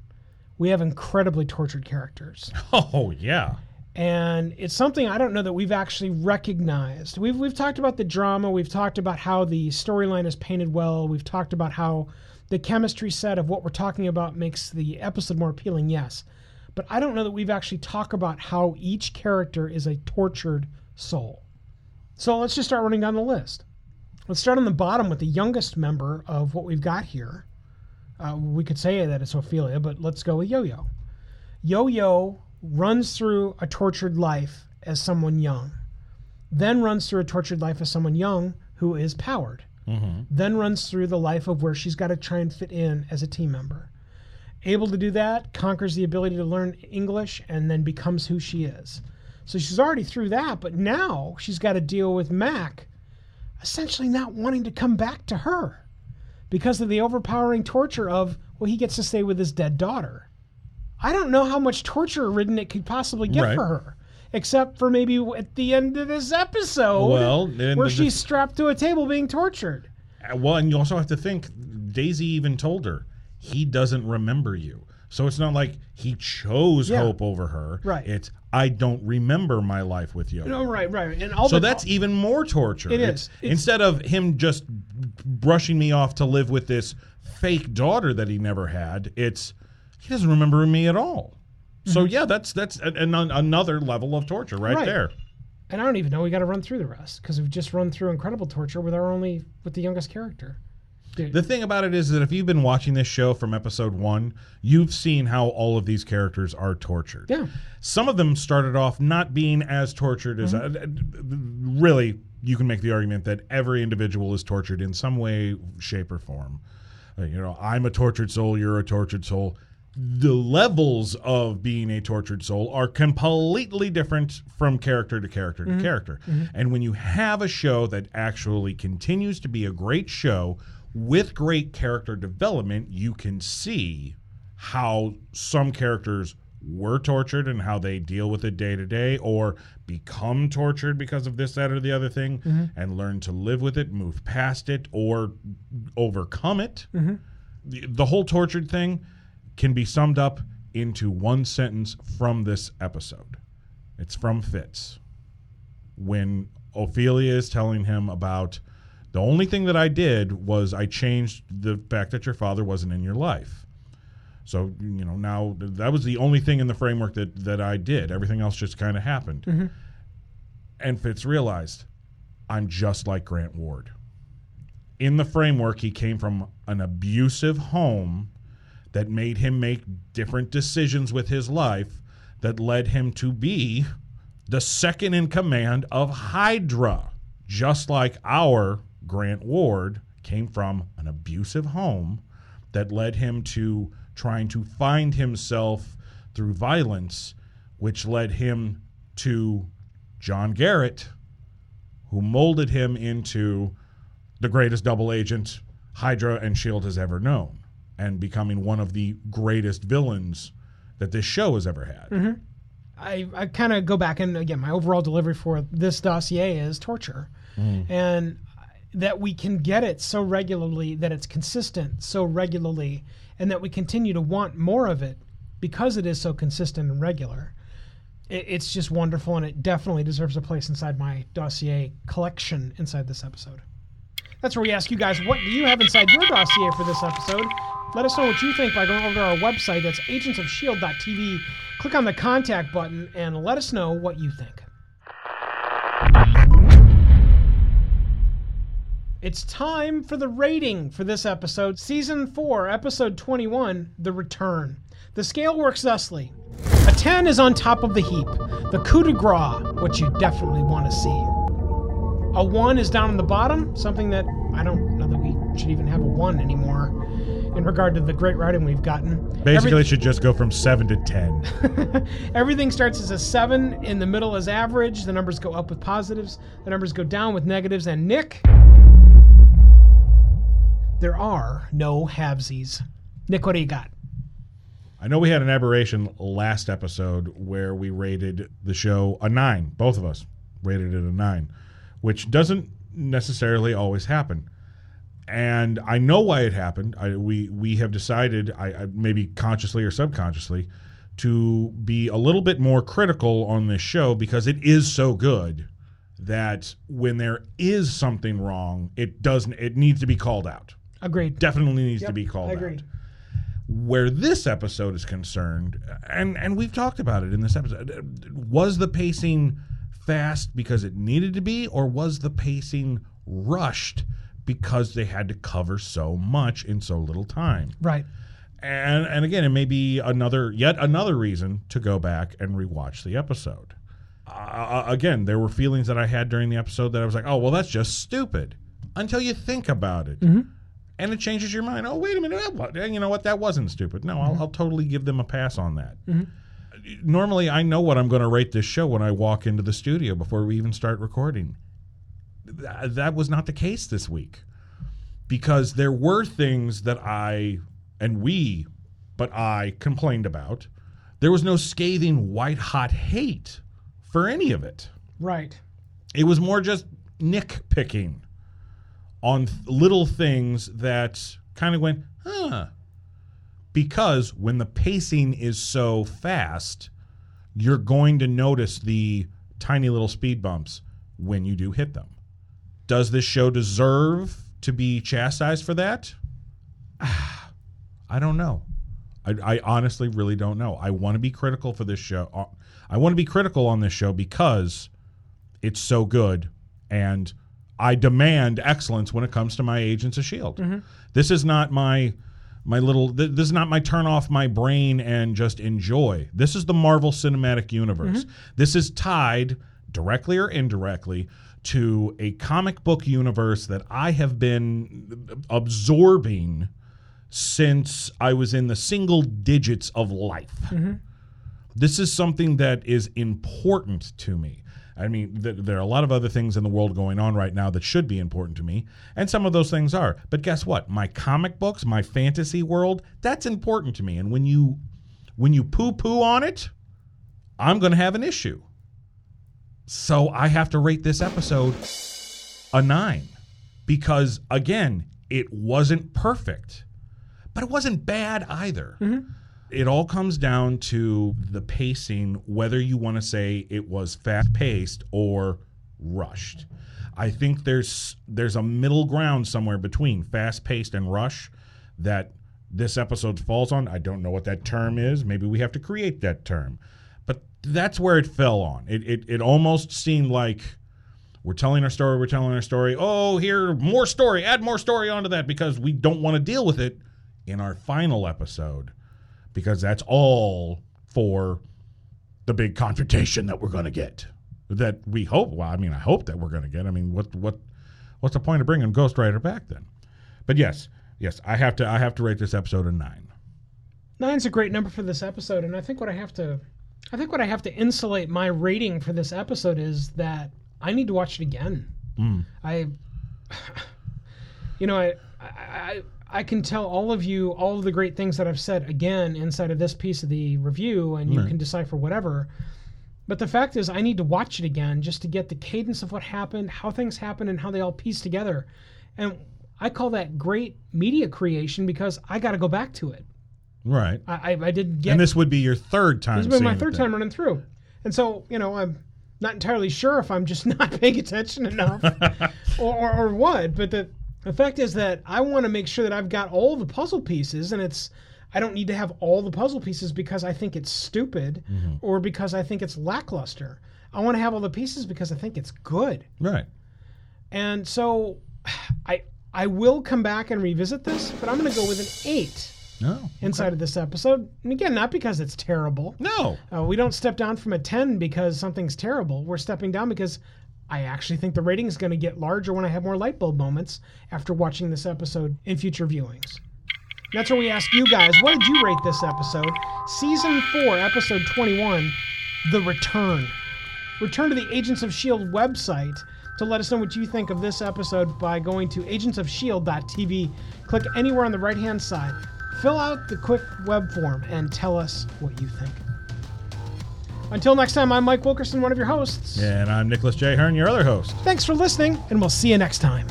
[0.58, 2.52] we have incredibly tortured characters.
[2.74, 3.56] Oh, yeah.
[3.96, 7.18] And it's something I don't know that we've actually recognized.
[7.18, 11.08] We've, we've talked about the drama, we've talked about how the storyline is painted well,
[11.08, 12.08] we've talked about how
[12.50, 16.24] the chemistry set of what we're talking about makes the episode more appealing, yes.
[16.76, 20.68] But I don't know that we've actually talked about how each character is a tortured
[20.96, 21.44] soul.
[22.16, 23.66] So let's just start running down the list.
[24.28, 27.46] Let's start on the bottom with the youngest member of what we've got here.
[28.20, 30.88] Uh, we could say that it's Ophelia, but let's go with Yo Yo.
[31.64, 35.72] Yo Yo runs through a tortured life as someone young,
[36.52, 40.22] then runs through a tortured life as someone young who is powered, Mm-hmm.
[40.30, 43.24] then runs through the life of where she's got to try and fit in as
[43.24, 43.90] a team member.
[44.66, 48.66] Able to do that, conquers the ability to learn English, and then becomes who she
[48.66, 49.02] is.
[49.46, 52.88] So she's already through that, but now she's got to deal with Mack
[53.62, 55.86] essentially not wanting to come back to her
[56.50, 60.30] because of the overpowering torture of, well, he gets to stay with his dead daughter.
[61.02, 63.56] I don't know how much torture ridden it could possibly get Right.
[63.56, 63.96] for her,
[64.34, 68.68] except for maybe at the end of this episode, Well, where the- she's strapped to
[68.68, 69.90] a table being tortured.
[70.32, 71.48] Uh, Well, and you also have to think
[71.92, 73.06] Daisy even told her
[73.38, 74.86] he doesn't remember you.
[75.12, 77.00] So it's not like he chose Yeah.
[77.02, 77.80] hope over her.
[77.84, 78.06] Right.
[78.08, 80.44] It's I don't remember my life with you.
[80.44, 82.90] No, right, right, and all So that's even more torture.
[82.92, 83.30] It It's- is.
[83.42, 86.96] It's- Instead of him just brushing me off to live with this
[87.40, 89.54] fake daughter that he never had, it's
[90.00, 91.38] he doesn't remember me at all.
[91.94, 94.78] So yeah, that's that's a, an, another level of torture right, Mm-hmm.
[94.80, 94.86] Right.
[94.86, 95.12] there.
[95.70, 97.74] and I don't even know we got to run through the rest because we've just
[97.74, 100.58] run through incredible torture with our only with the youngest character.
[101.16, 103.94] Dude, The thing about it is that if you've been watching this show from episode
[103.96, 107.26] one, you've seen how all of these characters are tortured.
[107.30, 107.48] Yeah.
[107.82, 110.54] Some of them started off not being as tortured as.
[110.54, 111.76] Mm-hmm.
[111.76, 115.56] Uh, really, you can make the argument that every individual is tortured in some way,
[115.80, 116.62] shape, or form.
[117.18, 119.58] Uh, you know, I'm a tortured soul, you're a tortured soul.
[120.02, 125.72] The levels of being a tortured soul are completely different from character to character to
[125.72, 125.82] mm-hmm.
[125.82, 126.22] character.
[126.26, 126.46] Mm-hmm.
[126.54, 130.58] And when you have a show that actually continues to be a great show
[130.94, 134.16] with great character development, you can see
[134.56, 136.36] how some characters
[136.66, 141.28] were tortured and how they deal with it day to day or become tortured because
[141.28, 142.66] of this, that, or the other thing mm-hmm.
[142.78, 145.34] and learn to live with it, move past it, or
[145.98, 146.88] overcome it.
[147.66, 149.06] The, the whole tortured thing
[149.60, 150.40] can be summed up
[150.74, 153.36] into one sentence from this episode.
[153.98, 155.00] It's from Fitz.
[155.98, 158.62] When Ophelia is telling him about
[159.12, 162.94] the only thing that I did was I changed the fact that your father wasn't
[162.94, 163.66] in your life.
[164.46, 167.76] So you know now that was the only thing in the framework that that I
[167.76, 168.12] did.
[168.12, 169.44] Everything else just kind of happened.
[169.44, 169.66] Mm-hmm.
[170.80, 171.84] And Fitz realized,
[172.50, 173.92] I'm just like Grant Ward.
[175.00, 178.30] In the framework, he came from an abusive home
[178.92, 179.82] that made him make
[180.14, 182.02] different decisions with his life
[182.42, 183.86] that led him to be
[184.48, 187.12] the second in command of Hydra.
[187.48, 192.22] Just like our Grant Ward came from an abusive home
[192.72, 195.96] that led him to trying to find himself
[196.34, 197.34] through violence,
[197.78, 198.82] which led him
[199.16, 199.68] to
[200.20, 201.10] John Garrett,
[202.10, 203.76] who molded him into
[204.40, 205.60] the greatest double agent
[205.94, 206.86] Hydra and S.H.I.E.L.D.
[206.86, 207.59] has ever known,
[208.00, 210.54] and becoming one of the greatest villains
[210.98, 212.10] that this show has ever had.
[212.10, 212.32] Mm-hmm.
[212.98, 216.80] I, I kind of go back and again, my overall delivery for this dossier is
[216.80, 217.86] torture, mm.
[217.90, 218.40] and
[218.94, 223.04] that we can get it so regularly that it's consistent so regularly,
[223.38, 225.18] and that we continue to want more of it
[225.60, 227.54] because it is so consistent and regular.
[228.30, 233.08] It, it's just wonderful, and it definitely deserves a place inside my dossier collection inside
[233.08, 233.62] this episode.
[234.42, 237.04] That's where we ask you guys, what do you have inside your dossier for this
[237.04, 237.46] episode?
[237.94, 239.84] Let us know what you think by going over to our website.
[239.84, 241.40] That's agentsofshield.tv.
[241.80, 244.64] Click on the contact button and let us know what you think.
[249.22, 251.78] It's time for the rating for this episode.
[251.78, 254.78] Season 4, Episode 21 The Return.
[255.16, 256.32] The scale works thusly
[256.88, 258.28] a 10 is on top of the heap,
[258.72, 261.39] the coup de grace, what you definitely want to see.
[262.40, 264.24] A 1 is down on the bottom, something that
[264.54, 266.88] I don't know that we should even have a 1 anymore
[267.58, 269.18] in regard to the great writing we've gotten.
[269.44, 272.08] Basically, Every- it should just go from seven to ten.
[272.36, 275.04] Everything starts as a seven, in the middle as average.
[275.04, 277.88] The numbers go up with positives, the numbers go down with negatives.
[277.88, 278.40] And Nick,
[281.02, 282.82] there are no halvesies.
[283.28, 283.92] Nick, what do you got?
[285.02, 289.74] I know we had an aberration last episode where we rated the show a nine.
[289.76, 290.26] Both of us
[290.64, 291.52] rated it a nine,
[292.02, 294.50] which doesn't necessarily always happen.
[295.28, 296.96] And I know why it happened.
[296.98, 300.68] I, we we have decided, I, I maybe consciously or subconsciously,
[301.18, 305.68] to be a little bit more critical on this show because it is so good
[306.18, 309.54] that when there is something wrong, it doesn't.
[309.54, 310.74] It needs to be called out.
[311.02, 311.38] Agreed.
[311.38, 312.82] Definitely needs to be called out
[313.70, 315.80] where this episode is concerned,
[316.10, 319.60] and and we've talked about it in this episode, was the pacing
[320.06, 324.04] fast because it needed to be, or was the pacing rushed
[324.46, 327.72] because they had to cover so much in so little time?
[327.82, 328.06] Right.
[328.62, 333.04] And and again, it may be another yet another reason to go back and rewatch
[333.04, 333.74] the episode.
[334.28, 337.16] Uh, uh again, there were feelings that I had during the episode that I was
[337.16, 338.56] like, oh well, that's just stupid.
[338.96, 340.42] Until you think about it, mm-hmm.
[340.98, 341.88] and it changes your mind.
[341.88, 342.42] Oh wait a minute,
[342.92, 343.24] you know what?
[343.24, 344.04] That wasn't stupid.
[344.04, 344.42] No, I'll, mm-hmm.
[344.42, 345.96] I'll totally give them a pass on that.
[346.08, 346.24] Mm-hmm.
[347.04, 349.74] Normally, I know what I'm going to rate this show when I walk into the
[349.74, 351.56] studio before we even start recording.
[352.46, 354.42] Th- that was not the case this week
[355.28, 357.60] because there were things that I
[358.00, 358.66] and we,
[359.18, 360.68] but I complained about.
[361.20, 363.62] There was no scathing, white hot hate
[364.12, 364.90] for any of it.
[365.20, 365.60] Right.
[366.16, 366.86] It was more just
[367.20, 368.22] nitpicking
[369.22, 372.68] on th- little things that kind of went, huh.
[373.74, 376.90] Because when the pacing is so fast,
[377.56, 379.28] you're going to notice the
[379.60, 380.82] tiny little speed bumps
[381.18, 382.10] when you do hit them.
[382.88, 386.14] Does this show deserve to be chastised for that?
[387.02, 388.64] I don't know.
[389.26, 390.76] I, I honestly really don't know.
[390.76, 392.30] I want to be critical for this show.
[392.34, 392.46] Uh,
[392.90, 394.90] I want to be critical on this show because
[395.62, 396.50] it's so good
[396.90, 397.32] and
[397.80, 400.60] I demand excellence when it comes to my agents of shield.
[401.14, 402.14] This is not my
[402.66, 406.30] my little th- this is not my turn off my brain and just enjoy.
[406.34, 408.26] This is the Marvel Cinematic Universe.
[408.26, 408.32] Mm-hmm.
[408.56, 409.58] This is tied
[409.92, 411.28] directly or indirectly
[411.64, 416.70] to a comic book universe that I have been absorbing
[417.30, 420.54] since I was in the single digits of life.
[420.70, 420.94] Mm-hmm.
[421.76, 424.64] This is something that is important to me.
[425.00, 427.34] I mean, th- there are a lot of other things in the world going on
[427.34, 428.86] right now that should be important to me,
[429.16, 430.18] and some of those things are.
[430.30, 430.90] But guess what?
[430.90, 434.18] My comic books, my fantasy world, that's important to me.
[434.18, 434.78] And when you
[435.38, 436.70] when you poo-poo on it,
[437.58, 438.62] I'm going to have an issue.
[439.86, 441.74] So I have to rate this episode
[442.74, 443.28] a 9
[443.86, 446.84] because again, it wasn't perfect,
[447.54, 448.98] but it wasn't bad either.
[449.00, 449.30] Mm-hmm.
[449.72, 454.54] It all comes down to the pacing, whether you want to say it was fast
[454.54, 455.60] paced or
[456.00, 456.66] rushed.
[457.16, 461.52] I think there's there's a middle ground somewhere between fast paced and rush
[462.00, 462.34] that
[462.72, 463.88] this episode falls on.
[463.88, 465.26] I don't know what that term is.
[465.26, 466.80] Maybe we have to create that term.
[467.26, 468.86] But that's where it fell on.
[468.88, 470.62] It it, it almost seemed like
[471.44, 472.96] we're telling our story, we're telling our story.
[472.98, 476.66] Oh, here, more story, add more story onto that because we don't want to deal
[476.66, 476.98] with it
[477.46, 478.92] in our final episode
[479.54, 480.82] because that's all
[481.14, 481.60] for
[482.46, 484.26] the big confrontation that we're going to get.
[484.70, 485.50] That we hope.
[485.52, 486.86] Well, I mean, I hope that we're going to get.
[486.86, 487.58] I mean, what what
[488.20, 489.86] what's the point of bringing Ghost Rider back then?
[490.46, 490.90] But yes,
[491.20, 493.30] yes, I have to I have to rate this episode a nine.
[494.20, 496.60] Nine's a great number for this episode, and I think what I have to,
[497.14, 500.92] I think what I have to insulate my rating for this episode is that I
[500.92, 501.88] need to watch it again.
[502.18, 502.42] Hmm.
[502.64, 502.88] I,
[504.80, 506.02] you know, I, I,
[506.32, 509.36] I can tell all of you all of the great things that I've said again
[509.36, 512.48] inside of this piece of the review, and you can decipher whatever.
[513.28, 516.02] But the fact is, I need to watch it again just to get the cadence
[516.02, 518.68] of what happened, how things happened, and how they all piece together.
[519.18, 519.38] And
[519.80, 523.26] I call that great media creation because I got to go back to it.
[523.86, 524.20] Right.
[524.28, 526.38] I, I, I didn't get And this would be your third time.
[526.38, 527.64] this has been my third time running through.
[528.04, 528.98] And so, you know, I'm
[529.42, 532.04] not entirely sure if I'm just not paying attention enough
[532.80, 533.76] or, or, or what.
[533.76, 534.10] But the,
[534.50, 537.22] the fact is that I want to make sure that I've got all the puzzle
[537.22, 538.10] pieces and it's,
[538.52, 541.98] I don't need to have all the puzzle pieces because I think it's stupid Mm-hmm.
[542.02, 543.80] or because I think it's lackluster.
[544.12, 546.26] I want to have all the pieces because I think it's good.
[546.40, 546.66] Right.
[547.52, 548.38] And so
[549.06, 549.22] I,
[549.54, 552.74] I will come back and revisit this, but I'm going to go with an eight
[553.02, 553.30] No.
[553.42, 554.50] inside of this episode.
[554.64, 556.16] And again, not because it's terrible.
[556.18, 556.58] No.
[556.74, 559.44] Uh, we don't step down from a 10 because something's terrible.
[559.44, 560.40] We're stepping down because
[560.90, 563.38] I actually think the rating is going to get larger when I have more light
[563.38, 566.60] bulb moments after watching this episode in future viewings.
[567.34, 569.70] That's where we ask you guys, what did you rate this episode?
[570.08, 572.12] Season 4, episode 21,
[572.72, 573.46] The Return.
[574.20, 575.46] Return to the Agents of S.H.I.E.L.D.
[575.46, 576.18] Website
[576.58, 580.52] to let us know what you think of this episode by going to agentsofshield.tv.
[580.88, 582.34] Click anywhere on the right hand side.
[582.82, 585.92] Fill out the quick web form and tell us what you think.
[587.52, 589.60] Until next time, I'm Mike Wilkerson, one of your hosts.
[589.60, 590.56] And I'm Nicholas J.
[590.56, 591.36] Hearn, your other host.
[591.38, 593.28] Thanks for listening, and we'll see you next time.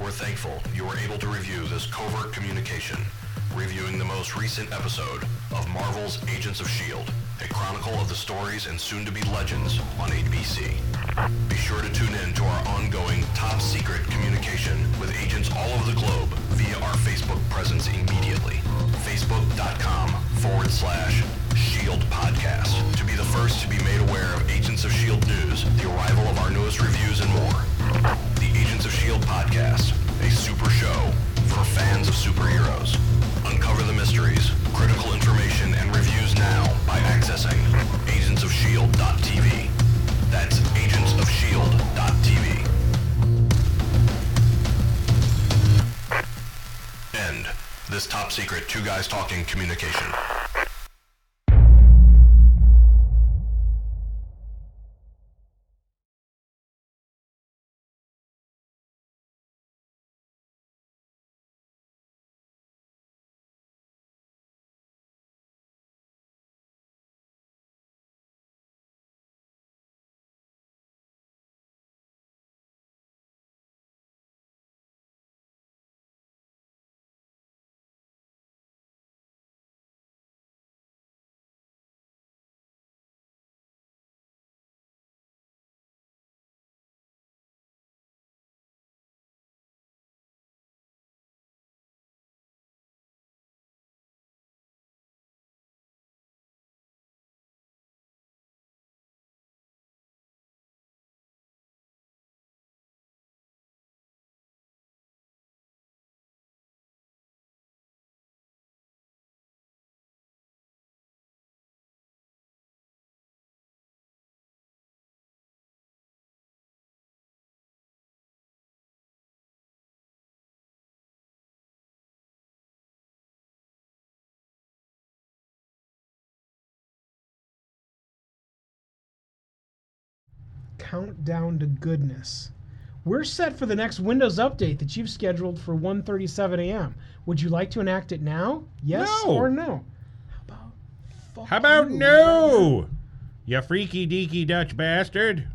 [0.00, 2.98] We're thankful you were able to review this covert communication,
[3.54, 5.24] reviewing the most recent episode
[5.54, 7.12] of Marvel's Agents of S.H.I.E.L.D.,
[7.44, 10.74] a chronicle of the stories and soon-to-be legends on ABC.
[11.48, 15.90] Be sure to tune in to our ongoing top secret communication with agents all over
[15.90, 16.17] the globe via our
[17.04, 18.56] Facebook presence immediately.
[19.06, 20.08] Facebook.com
[20.40, 21.22] forward slash
[21.54, 25.26] Shield Podcast to be the first to be made aware of Agents of S.H.I.E.L.D.
[25.26, 27.62] news, the arrival of our newest reviews, and more.
[28.42, 29.24] The Agents of S.H.I.E.L.D.
[29.26, 29.92] Podcast,
[30.26, 31.12] a super show
[31.48, 32.96] for fans of superheroes.
[33.50, 37.58] Uncover the mysteries, critical information, and reviews now by accessing
[38.06, 39.68] agentsofshield.tv.
[40.30, 42.67] That's agentsofshield.tv.
[47.28, 47.46] End
[47.90, 50.37] this top secret two guys talking communication.
[130.90, 132.50] Countdown to goodness.
[133.04, 136.94] We're set for the next Windows update that you've scheduled for 1:37 a.m.
[137.26, 138.64] Would you like to enact it now?
[138.82, 139.32] Yes No.
[139.32, 139.84] or no?
[140.28, 140.72] How about
[141.34, 141.98] fuck How about you?
[141.98, 142.88] no?
[143.44, 145.48] You freaky deaky Dutch bastard.